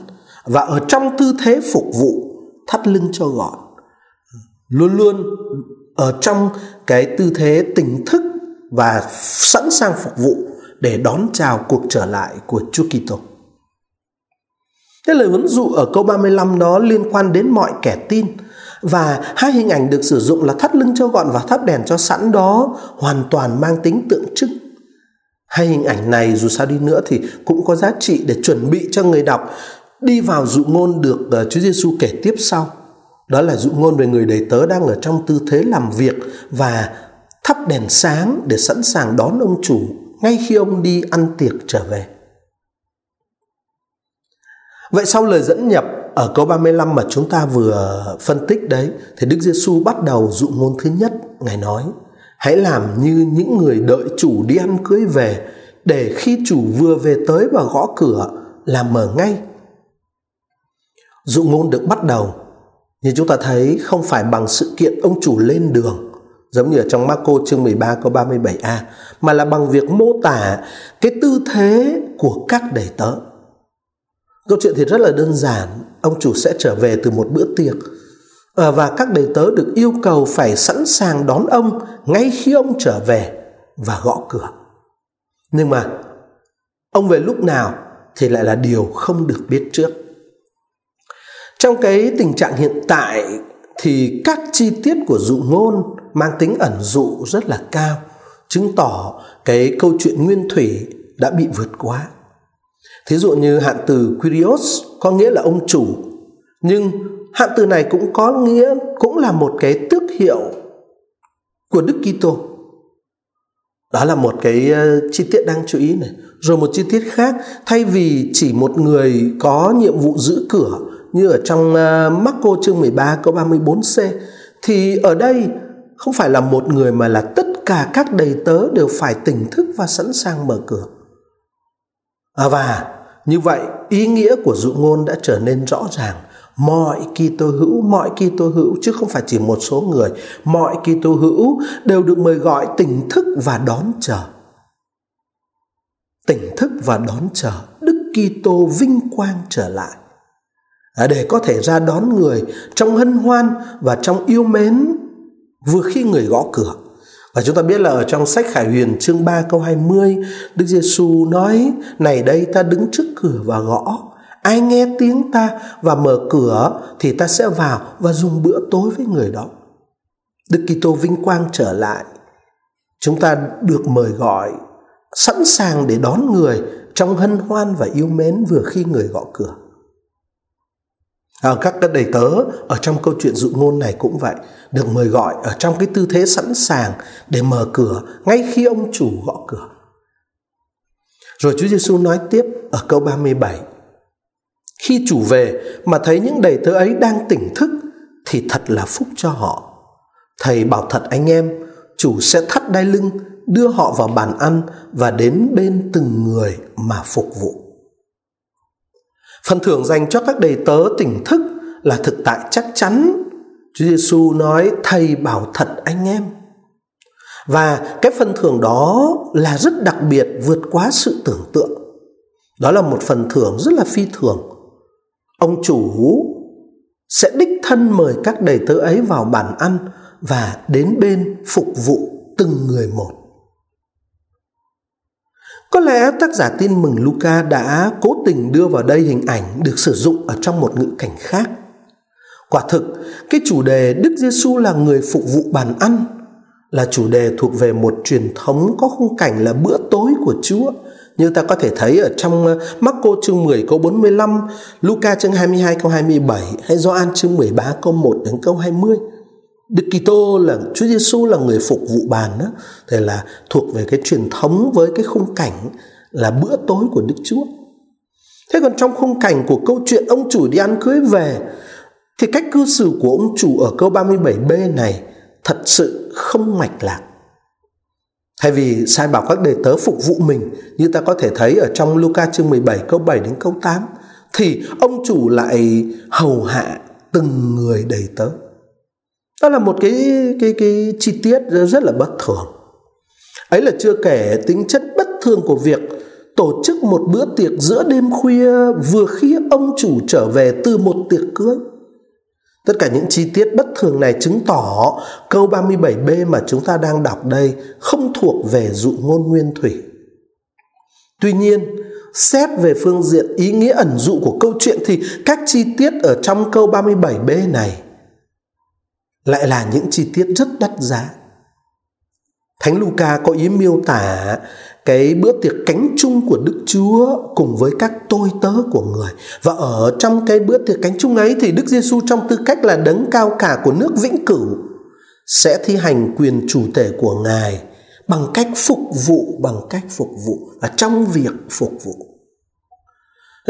và 0.48 0.60
ở 0.60 0.80
trong 0.88 1.16
tư 1.18 1.34
thế 1.44 1.60
phục 1.72 1.84
vụ, 2.00 2.24
thắt 2.66 2.88
lưng 2.88 3.08
cho 3.12 3.26
gọn 3.26 3.58
luôn 4.68 4.96
luôn 4.96 5.24
ở 5.96 6.18
trong 6.20 6.50
cái 6.86 7.06
tư 7.18 7.32
thế 7.34 7.66
tỉnh 7.76 8.04
thức 8.06 8.22
và 8.70 9.02
sẵn 9.22 9.70
sàng 9.70 9.92
phục 10.04 10.12
vụ 10.16 10.36
để 10.80 10.98
đón 10.98 11.28
chào 11.32 11.64
cuộc 11.68 11.82
trở 11.88 12.06
lại 12.06 12.34
của 12.46 12.60
Chúa 12.72 12.84
Kitô. 12.84 13.20
Cái 15.06 15.16
lời 15.16 15.28
huấn 15.28 15.48
dụ 15.48 15.68
ở 15.72 15.86
câu 15.94 16.02
35 16.02 16.58
đó 16.58 16.78
liên 16.78 17.12
quan 17.12 17.32
đến 17.32 17.50
mọi 17.50 17.72
kẻ 17.82 17.96
tin 18.08 18.26
và 18.80 19.32
hai 19.36 19.52
hình 19.52 19.68
ảnh 19.68 19.90
được 19.90 20.02
sử 20.02 20.20
dụng 20.20 20.44
là 20.44 20.54
thắt 20.58 20.74
lưng 20.74 20.94
cho 20.96 21.08
gọn 21.08 21.26
và 21.32 21.40
thắp 21.40 21.64
đèn 21.64 21.80
cho 21.86 21.96
sẵn 21.96 22.32
đó 22.32 22.76
hoàn 22.96 23.24
toàn 23.30 23.60
mang 23.60 23.76
tính 23.82 24.06
tượng 24.10 24.24
trưng. 24.34 24.50
Hai 25.46 25.66
hình 25.66 25.84
ảnh 25.84 26.10
này 26.10 26.36
dù 26.36 26.48
sao 26.48 26.66
đi 26.66 26.78
nữa 26.78 27.00
thì 27.06 27.20
cũng 27.44 27.64
có 27.64 27.76
giá 27.76 27.92
trị 28.00 28.24
để 28.26 28.36
chuẩn 28.42 28.70
bị 28.70 28.88
cho 28.92 29.02
người 29.02 29.22
đọc 29.22 29.50
đi 30.00 30.20
vào 30.20 30.46
dụ 30.46 30.64
ngôn 30.64 31.00
được 31.00 31.18
uh, 31.20 31.50
Chúa 31.50 31.60
Giêsu 31.60 31.94
kể 32.00 32.12
tiếp 32.22 32.34
sau. 32.38 32.70
Đó 33.28 33.40
là 33.40 33.56
dụ 33.56 33.70
ngôn 33.70 33.96
về 33.96 34.06
người 34.06 34.26
đầy 34.26 34.46
tớ 34.50 34.66
đang 34.66 34.86
ở 34.86 34.98
trong 35.00 35.26
tư 35.26 35.40
thế 35.50 35.62
làm 35.62 35.90
việc 35.90 36.14
và 36.50 36.90
thắp 37.44 37.68
đèn 37.68 37.88
sáng 37.88 38.40
để 38.46 38.56
sẵn 38.56 38.82
sàng 38.82 39.16
đón 39.16 39.38
ông 39.38 39.60
chủ 39.62 39.80
ngay 40.22 40.38
khi 40.48 40.54
ông 40.54 40.82
đi 40.82 41.02
ăn 41.10 41.26
tiệc 41.38 41.52
trở 41.66 41.84
về. 41.90 42.06
Vậy 44.90 45.06
sau 45.06 45.24
lời 45.24 45.42
dẫn 45.42 45.68
nhập 45.68 45.84
ở 46.14 46.32
câu 46.34 46.44
35 46.44 46.94
mà 46.94 47.04
chúng 47.08 47.28
ta 47.28 47.46
vừa 47.46 48.04
phân 48.20 48.46
tích 48.48 48.68
đấy 48.68 48.90
thì 49.16 49.26
Đức 49.26 49.36
Giêsu 49.40 49.82
bắt 49.84 50.02
đầu 50.02 50.30
dụ 50.32 50.48
ngôn 50.48 50.76
thứ 50.82 50.90
nhất, 50.90 51.12
Ngài 51.40 51.56
nói: 51.56 51.82
Hãy 52.38 52.56
làm 52.56 53.02
như 53.02 53.26
những 53.32 53.58
người 53.58 53.80
đợi 53.80 54.04
chủ 54.16 54.44
đi 54.46 54.56
ăn 54.56 54.78
cưới 54.84 55.04
về 55.04 55.46
để 55.84 56.12
khi 56.16 56.38
chủ 56.46 56.60
vừa 56.78 56.94
về 56.94 57.16
tới 57.26 57.48
và 57.52 57.62
gõ 57.62 57.92
cửa 57.96 58.30
là 58.64 58.82
mở 58.82 59.12
ngay 59.16 59.38
dụ 61.28 61.44
ngôn 61.44 61.70
được 61.70 61.82
bắt 61.88 62.04
đầu 62.04 62.34
như 63.02 63.12
chúng 63.16 63.26
ta 63.26 63.36
thấy 63.36 63.78
không 63.82 64.02
phải 64.02 64.24
bằng 64.24 64.48
sự 64.48 64.74
kiện 64.76 65.00
ông 65.02 65.20
chủ 65.20 65.38
lên 65.38 65.72
đường 65.72 66.08
giống 66.50 66.70
như 66.70 66.78
ở 66.78 66.84
trong 66.88 67.06
Marco 67.06 67.32
chương 67.46 67.62
13 67.62 67.94
câu 67.94 68.12
37a 68.12 68.76
mà 69.20 69.32
là 69.32 69.44
bằng 69.44 69.70
việc 69.70 69.90
mô 69.90 70.20
tả 70.22 70.60
cái 71.00 71.12
tư 71.22 71.40
thế 71.52 72.00
của 72.18 72.44
các 72.48 72.62
đầy 72.74 72.88
tớ. 72.96 73.14
Câu 74.48 74.58
chuyện 74.60 74.72
thì 74.76 74.84
rất 74.84 75.00
là 75.00 75.12
đơn 75.12 75.34
giản, 75.34 75.68
ông 76.00 76.20
chủ 76.20 76.34
sẽ 76.34 76.54
trở 76.58 76.74
về 76.74 76.96
từ 77.04 77.10
một 77.10 77.28
bữa 77.30 77.44
tiệc 77.56 77.76
ờ, 78.54 78.72
và 78.72 78.90
các 78.96 79.12
đầy 79.12 79.28
tớ 79.34 79.50
được 79.56 79.72
yêu 79.74 79.92
cầu 80.02 80.24
phải 80.24 80.56
sẵn 80.56 80.86
sàng 80.86 81.26
đón 81.26 81.46
ông 81.46 81.78
ngay 82.06 82.30
khi 82.30 82.52
ông 82.52 82.78
trở 82.78 83.00
về 83.06 83.32
và 83.76 84.00
gõ 84.02 84.26
cửa. 84.28 84.48
Nhưng 85.52 85.70
mà 85.70 85.86
ông 86.92 87.08
về 87.08 87.18
lúc 87.18 87.40
nào 87.40 87.74
thì 88.16 88.28
lại 88.28 88.44
là 88.44 88.54
điều 88.54 88.84
không 88.94 89.26
được 89.26 89.40
biết 89.48 89.68
trước. 89.72 89.90
Trong 91.58 91.76
cái 91.80 92.12
tình 92.18 92.34
trạng 92.34 92.56
hiện 92.56 92.80
tại 92.88 93.24
thì 93.80 94.22
các 94.24 94.40
chi 94.52 94.70
tiết 94.82 94.94
của 95.06 95.18
dụ 95.18 95.36
ngôn 95.36 95.74
mang 96.14 96.32
tính 96.38 96.56
ẩn 96.58 96.72
dụ 96.80 97.24
rất 97.26 97.46
là 97.46 97.62
cao, 97.72 97.96
chứng 98.48 98.72
tỏ 98.76 99.20
cái 99.44 99.76
câu 99.78 99.92
chuyện 99.98 100.24
nguyên 100.24 100.48
thủy 100.48 100.86
đã 101.16 101.30
bị 101.30 101.46
vượt 101.56 101.68
quá. 101.78 102.08
Thí 103.06 103.16
dụ 103.16 103.32
như 103.32 103.58
hạn 103.58 103.76
từ 103.86 104.16
Quirios 104.20 104.82
có 105.00 105.10
nghĩa 105.10 105.30
là 105.30 105.42
ông 105.42 105.66
chủ, 105.66 105.86
nhưng 106.62 106.90
hạn 107.32 107.50
từ 107.56 107.66
này 107.66 107.86
cũng 107.90 108.12
có 108.12 108.32
nghĩa 108.32 108.74
cũng 108.98 109.18
là 109.18 109.32
một 109.32 109.54
cái 109.60 109.86
tước 109.90 110.02
hiệu 110.18 110.40
của 111.70 111.82
Đức 111.82 111.96
Kitô. 112.02 112.38
Đó 113.92 114.04
là 114.04 114.14
một 114.14 114.34
cái 114.42 114.70
ờ, 114.70 115.00
chi 115.12 115.24
tiết 115.30 115.44
đáng 115.46 115.62
chú 115.66 115.78
ý 115.78 115.94
này. 115.94 116.10
Rồi 116.40 116.56
một 116.56 116.70
chi 116.72 116.84
tiết 116.90 117.04
khác, 117.06 117.36
thay 117.66 117.84
vì 117.84 118.30
chỉ 118.32 118.52
một 118.52 118.78
người 118.78 119.32
có 119.38 119.74
nhiệm 119.78 119.98
vụ 119.98 120.18
giữ 120.18 120.46
cửa 120.48 120.78
như 121.12 121.28
ở 121.28 121.40
trong 121.44 121.74
à, 121.74 122.10
Marco 122.10 122.56
chương 122.62 122.80
13 122.80 123.18
câu 123.22 123.34
34c 123.34 124.12
thì 124.62 124.96
ở 124.96 125.14
đây 125.14 125.48
không 125.96 126.14
phải 126.14 126.30
là 126.30 126.40
một 126.40 126.68
người 126.68 126.92
mà 126.92 127.08
là 127.08 127.20
tất 127.20 127.46
cả 127.66 127.90
các 127.94 128.12
đầy 128.12 128.36
tớ 128.44 128.70
đều 128.72 128.88
phải 129.00 129.14
tỉnh 129.14 129.46
thức 129.50 129.66
và 129.76 129.86
sẵn 129.86 130.12
sàng 130.12 130.46
mở 130.46 130.60
cửa. 130.66 130.84
À 132.34 132.48
và 132.48 132.94
như 133.26 133.40
vậy, 133.40 133.60
ý 133.88 134.06
nghĩa 134.06 134.36
của 134.44 134.54
dụ 134.56 134.72
ngôn 134.72 135.04
đã 135.04 135.16
trở 135.22 135.38
nên 135.38 135.64
rõ 135.64 135.88
ràng. 135.90 136.16
Mọi 136.56 137.00
Kitô 137.14 137.46
hữu, 137.46 137.82
mọi 137.82 138.10
Kitô 138.10 138.48
hữu 138.48 138.76
chứ 138.82 138.92
không 138.92 139.08
phải 139.08 139.22
chỉ 139.26 139.38
một 139.38 139.58
số 139.60 139.80
người, 139.80 140.10
mọi 140.44 140.76
Kitô 140.76 141.14
hữu 141.14 141.60
đều 141.84 142.02
được 142.02 142.18
mời 142.18 142.34
gọi 142.34 142.66
tỉnh 142.76 143.08
thức 143.10 143.24
và 143.44 143.58
đón 143.58 143.92
chờ. 144.00 144.18
Tỉnh 146.26 146.50
thức 146.56 146.70
và 146.84 146.98
đón 146.98 147.28
chờ 147.34 147.52
Đức 147.80 148.12
Kitô 148.14 148.66
vinh 148.66 149.00
quang 149.16 149.36
trở 149.48 149.68
lại 149.68 149.96
À, 150.98 151.06
để 151.06 151.26
có 151.28 151.38
thể 151.38 151.60
ra 151.62 151.78
đón 151.78 152.20
người 152.20 152.42
trong 152.74 152.96
hân 152.96 153.12
hoan 153.12 153.54
và 153.80 153.96
trong 154.02 154.26
yêu 154.26 154.42
mến 154.42 154.96
vừa 155.66 155.82
khi 155.82 156.04
người 156.04 156.26
gõ 156.26 156.46
cửa. 156.52 156.72
Và 157.34 157.42
chúng 157.42 157.54
ta 157.54 157.62
biết 157.62 157.80
là 157.80 157.90
ở 157.90 158.04
trong 158.04 158.26
sách 158.26 158.46
Khải 158.48 158.64
Huyền 158.64 158.96
chương 159.00 159.24
3 159.24 159.42
câu 159.42 159.60
20, 159.60 160.16
Đức 160.54 160.66
Giêsu 160.66 161.26
nói: 161.30 161.72
"Này 161.98 162.22
đây 162.22 162.46
ta 162.54 162.62
đứng 162.62 162.86
trước 162.92 163.04
cửa 163.16 163.40
và 163.44 163.60
gõ, 163.60 163.98
ai 164.42 164.60
nghe 164.60 164.96
tiếng 164.98 165.30
ta 165.32 165.60
và 165.82 165.94
mở 165.94 166.18
cửa 166.30 166.80
thì 167.00 167.12
ta 167.12 167.26
sẽ 167.26 167.48
vào 167.48 167.80
và 167.98 168.12
dùng 168.12 168.42
bữa 168.42 168.60
tối 168.70 168.90
với 168.96 169.06
người 169.06 169.30
đó." 169.30 169.46
Đức 170.50 170.66
Kitô 170.68 170.92
vinh 170.92 171.16
quang 171.24 171.44
trở 171.52 171.72
lại. 171.72 172.04
Chúng 173.00 173.20
ta 173.20 173.36
được 173.62 173.88
mời 173.88 174.10
gọi 174.10 174.52
sẵn 175.16 175.44
sàng 175.44 175.86
để 175.86 175.98
đón 175.98 176.32
người 176.32 176.62
trong 176.94 177.16
hân 177.16 177.36
hoan 177.36 177.74
và 177.74 177.86
yêu 177.94 178.06
mến 178.06 178.44
vừa 178.44 178.62
khi 178.66 178.84
người 178.84 179.08
gõ 179.08 179.24
cửa. 179.34 179.54
À, 181.42 181.54
các 181.60 181.74
cái 181.80 181.90
đầy 181.94 182.06
tớ 182.12 182.28
ở 182.68 182.76
trong 182.80 183.02
câu 183.02 183.14
chuyện 183.20 183.34
dụ 183.34 183.50
ngôn 183.54 183.78
này 183.78 183.94
cũng 183.98 184.18
vậy 184.18 184.34
được 184.72 184.88
mời 184.92 185.06
gọi 185.06 185.34
ở 185.42 185.56
trong 185.58 185.78
cái 185.78 185.88
tư 185.94 186.06
thế 186.10 186.26
sẵn 186.26 186.54
sàng 186.54 186.92
để 187.28 187.42
mở 187.42 187.66
cửa 187.72 188.02
ngay 188.24 188.48
khi 188.52 188.64
ông 188.64 188.92
chủ 188.92 189.10
gõ 189.26 189.44
cửa. 189.48 189.68
Rồi 191.38 191.54
Chúa 191.58 191.68
Giêsu 191.68 191.98
nói 191.98 192.20
tiếp 192.30 192.44
ở 192.70 192.84
câu 192.88 193.00
37 193.00 193.60
Khi 194.82 195.04
chủ 195.08 195.20
về 195.20 195.60
mà 195.84 195.98
thấy 195.98 196.20
những 196.20 196.40
đầy 196.40 196.58
tớ 196.64 196.72
ấy 196.72 196.94
đang 196.94 197.26
tỉnh 197.28 197.54
thức 197.54 197.70
thì 198.26 198.46
thật 198.48 198.70
là 198.70 198.84
phúc 198.84 199.08
cho 199.16 199.30
họ. 199.30 199.74
Thầy 200.40 200.64
bảo 200.64 200.86
thật 200.90 201.02
anh 201.10 201.30
em, 201.30 201.52
chủ 201.98 202.20
sẽ 202.20 202.40
thắt 202.48 202.70
đai 202.72 202.84
lưng, 202.84 203.10
đưa 203.46 203.68
họ 203.68 203.94
vào 203.98 204.08
bàn 204.08 204.38
ăn 204.38 204.62
và 204.92 205.10
đến 205.10 205.48
bên 205.54 205.90
từng 205.92 206.24
người 206.24 206.58
mà 206.76 207.02
phục 207.04 207.30
vụ. 207.40 207.67
Phần 209.48 209.58
thưởng 209.60 209.84
dành 209.84 210.08
cho 210.08 210.20
các 210.26 210.40
đầy 210.40 210.56
tớ 210.66 210.78
tỉnh 210.98 211.24
thức 211.24 211.40
là 211.82 211.96
thực 211.96 212.14
tại 212.24 212.38
chắc 212.50 212.66
chắn. 212.74 213.22
Chúa 213.74 213.84
Giêsu 213.84 214.32
nói, 214.32 214.72
thầy 214.84 215.16
bảo 215.16 215.50
thật, 215.54 215.68
anh 215.84 216.08
em. 216.08 216.22
Và 217.46 217.96
cái 218.02 218.12
phần 218.18 218.32
thưởng 218.36 218.60
đó 218.60 219.14
là 219.34 219.58
rất 219.58 219.72
đặc 219.82 219.96
biệt 220.10 220.28
vượt 220.46 220.58
quá 220.70 220.90
sự 220.90 221.22
tưởng 221.24 221.40
tượng. 221.52 221.70
Đó 222.60 222.72
là 222.72 222.82
một 222.82 223.02
phần 223.02 223.26
thưởng 223.30 223.56
rất 223.58 223.74
là 223.74 223.84
phi 223.84 224.06
thường. 224.12 224.38
Ông 225.38 225.62
chủ 225.62 225.92
sẽ 227.08 227.30
đích 227.34 227.48
thân 227.62 227.96
mời 227.96 228.14
các 228.24 228.42
đầy 228.42 228.60
tớ 228.66 228.74
ấy 228.74 229.00
vào 229.00 229.24
bàn 229.24 229.54
ăn 229.58 229.78
và 230.20 230.56
đến 230.68 230.96
bên 231.00 231.42
phục 231.46 231.66
vụ 231.86 231.98
từng 232.38 232.66
người 232.66 232.88
một. 232.96 233.10
Có 235.70 235.80
lẽ 235.80 236.10
tác 236.20 236.34
giả 236.34 236.48
tin 236.58 236.82
mừng 236.82 236.94
Luca 236.98 237.42
đã 237.42 237.92
cố 238.00 238.22
tình 238.26 238.52
đưa 238.52 238.66
vào 238.66 238.82
đây 238.82 239.00
hình 239.00 239.22
ảnh 239.26 239.44
được 239.64 239.78
sử 239.78 239.92
dụng 239.92 240.26
ở 240.26 240.34
trong 240.40 240.60
một 240.60 240.78
ngữ 240.78 240.86
cảnh 240.98 241.16
khác. 241.18 241.50
Quả 242.50 242.62
thực, 242.68 242.82
cái 243.30 243.40
chủ 243.46 243.62
đề 243.62 243.94
Đức 243.94 244.14
Giêsu 244.18 244.58
là 244.58 244.72
người 244.72 245.00
phục 245.12 245.22
vụ 245.34 245.42
bàn 245.52 245.74
ăn 245.80 246.04
là 246.70 246.84
chủ 246.90 247.08
đề 247.08 247.30
thuộc 247.38 247.54
về 247.58 247.72
một 247.72 247.94
truyền 248.04 248.32
thống 248.34 248.76
có 248.78 248.88
khung 248.88 249.16
cảnh 249.16 249.44
là 249.44 249.52
bữa 249.52 249.76
tối 249.90 250.12
của 250.24 250.34
Chúa. 250.42 250.72
Như 251.16 251.30
ta 251.30 251.42
có 251.42 251.54
thể 251.54 251.70
thấy 251.76 251.98
ở 251.98 252.08
trong 252.16 252.46
ờ, 252.46 252.58
Marco 252.80 253.10
chương 253.22 253.44
10 253.44 253.64
câu 253.68 253.78
45, 253.78 254.40
Luca 254.80 255.14
chương 255.14 255.32
22 255.32 255.74
câu 255.74 255.90
27 255.90 256.42
hay 256.62 256.76
Gioan 256.76 257.14
chương 257.14 257.36
13 257.36 257.74
câu 257.82 257.92
1 257.92 258.16
đến 258.24 258.34
câu 258.42 258.56
20. 258.56 258.96
Đức 259.68 259.84
Kitô 259.90 260.38
là 260.38 260.58
Chúa 260.74 260.86
Giêsu 260.86 261.26
là 261.26 261.38
người 261.38 261.58
phục 261.68 261.80
vụ 261.80 262.08
bàn 262.08 262.30
đó, 262.38 262.46
thì 262.88 262.96
là 263.00 263.24
thuộc 263.50 263.74
về 263.74 263.84
cái 263.88 264.00
truyền 264.04 264.28
thống 264.30 264.70
với 264.74 264.90
cái 264.94 265.04
khung 265.04 265.34
cảnh 265.34 265.70
là 266.10 266.30
bữa 266.30 266.56
tối 266.66 266.84
của 266.92 267.00
Đức 267.00 267.14
Chúa. 267.24 267.44
Thế 268.52 268.60
còn 268.62 268.72
trong 268.76 268.94
khung 268.94 269.20
cảnh 269.20 269.44
của 269.48 269.60
câu 269.66 269.82
chuyện 269.86 270.06
ông 270.06 270.30
chủ 270.30 270.48
đi 270.48 270.58
ăn 270.58 270.76
cưới 270.80 271.00
về 271.00 271.40
thì 272.18 272.26
cách 272.32 272.44
cư 272.52 272.66
xử 272.66 272.92
của 273.02 273.10
ông 273.10 273.34
chủ 273.36 273.58
ở 273.58 273.70
câu 273.78 273.90
37b 273.90 274.74
này 274.74 275.02
thật 275.44 275.58
sự 275.64 276.12
không 276.14 276.58
mạch 276.58 276.82
lạc. 276.84 277.00
Thay 278.40 278.52
vì 278.52 278.86
sai 278.86 279.08
bảo 279.08 279.24
các 279.28 279.40
đầy 279.40 279.56
tớ 279.64 279.76
phục 279.76 279.98
vụ 280.06 280.14
mình 280.18 280.50
như 280.78 280.88
ta 280.88 281.00
có 281.00 281.14
thể 281.14 281.30
thấy 281.34 281.56
ở 281.56 281.68
trong 281.74 281.96
Luca 281.96 282.26
chương 282.26 282.50
17 282.50 282.78
câu 282.88 282.98
7 282.98 283.20
đến 283.20 283.34
câu 283.38 283.54
8 283.62 283.82
thì 284.32 284.62
ông 284.80 285.02
chủ 285.04 285.28
lại 285.28 285.86
hầu 286.10 286.44
hạ 286.44 286.80
từng 287.12 287.54
người 287.54 287.84
đầy 287.88 288.08
tớ. 288.16 288.28
Đó 289.42 289.48
là 289.48 289.58
một 289.58 289.76
cái 289.80 289.92
cái 290.40 290.54
cái 290.58 290.94
chi 291.00 291.20
tiết 291.22 291.38
rất 291.50 291.82
là 291.82 291.92
bất 291.92 292.10
thường. 292.18 292.46
Ấy 293.48 293.62
là 293.62 293.70
chưa 293.78 293.94
kể 294.04 294.38
tính 294.46 294.64
chất 294.68 294.82
bất 294.96 295.08
thường 295.22 295.40
của 295.46 295.56
việc 295.56 295.80
tổ 296.36 296.62
chức 296.64 296.84
một 296.84 297.00
bữa 297.12 297.24
tiệc 297.36 297.50
giữa 297.58 297.82
đêm 297.82 298.10
khuya 298.10 298.72
vừa 298.92 299.06
khi 299.06 299.36
ông 299.50 299.74
chủ 299.76 299.98
trở 300.08 300.26
về 300.26 300.52
từ 300.64 300.78
một 300.78 300.96
tiệc 301.10 301.20
cưới. 301.34 301.56
Tất 302.66 302.74
cả 302.78 302.88
những 302.94 303.04
chi 303.08 303.30
tiết 303.34 303.48
bất 303.56 303.66
thường 303.76 304.00
này 304.00 304.14
chứng 304.20 304.40
tỏ 304.46 304.98
câu 305.30 305.48
37b 305.48 306.26
mà 306.26 306.40
chúng 306.46 306.64
ta 306.64 306.76
đang 306.76 307.02
đọc 307.02 307.26
đây 307.26 307.54
không 307.78 308.12
thuộc 308.20 308.50
về 308.50 308.70
dụ 308.72 308.94
ngôn 309.00 309.22
nguyên 309.22 309.54
thủy. 309.54 309.82
Tuy 311.20 311.32
nhiên, 311.32 311.64
xét 312.14 312.50
về 312.60 312.74
phương 312.74 313.02
diện 313.02 313.26
ý 313.36 313.52
nghĩa 313.52 313.72
ẩn 313.72 313.90
dụ 313.96 314.20
của 314.24 314.36
câu 314.40 314.54
chuyện 314.58 314.78
thì 314.86 315.02
các 315.26 315.38
chi 315.46 315.64
tiết 315.78 315.92
ở 316.02 316.18
trong 316.22 316.50
câu 316.50 316.70
37b 316.70 317.50
này 317.50 317.82
lại 319.24 319.48
là 319.48 319.68
những 319.72 319.86
chi 319.90 320.10
tiết 320.14 320.26
rất 320.36 320.48
đắt 320.60 320.70
giá. 320.78 321.10
Thánh 322.60 322.78
Luca 322.78 323.20
có 323.24 323.32
ý 323.32 323.48
miêu 323.48 323.80
tả 323.86 324.38
cái 324.84 325.14
bữa 325.14 325.32
tiệc 325.42 325.54
cánh 325.66 325.94
chung 325.98 326.28
của 326.28 326.36
Đức 326.36 326.62
Chúa 326.66 327.16
cùng 327.34 327.56
với 327.56 327.70
các 327.78 327.92
tôi 328.08 328.30
tớ 328.42 328.52
của 328.72 328.82
người. 328.82 329.10
Và 329.42 329.52
ở 329.52 329.96
trong 329.98 330.26
cái 330.26 330.40
bữa 330.40 330.58
tiệc 330.58 330.76
cánh 330.82 330.98
chung 330.98 331.16
ấy 331.16 331.36
thì 331.40 331.52
Đức 331.52 331.66
Giêsu 331.66 332.00
trong 332.06 332.28
tư 332.28 332.38
cách 332.46 332.64
là 332.64 332.76
đấng 332.76 333.06
cao 333.10 333.36
cả 333.38 333.60
của 333.64 333.72
nước 333.72 333.92
vĩnh 334.02 334.24
cửu 334.24 334.56
sẽ 335.26 335.58
thi 335.64 335.76
hành 335.76 336.14
quyền 336.16 336.46
chủ 336.48 336.62
thể 336.74 336.92
của 336.98 337.22
Ngài 337.24 337.62
bằng 338.08 338.26
cách 338.34 338.48
phục 338.56 338.78
vụ, 339.06 339.38
bằng 339.42 339.60
cách 339.70 339.84
phục 339.88 340.08
vụ 340.26 340.38
và 340.60 340.68
trong 340.76 341.06
việc 341.06 341.32
phục 341.50 341.72
vụ. 341.84 342.07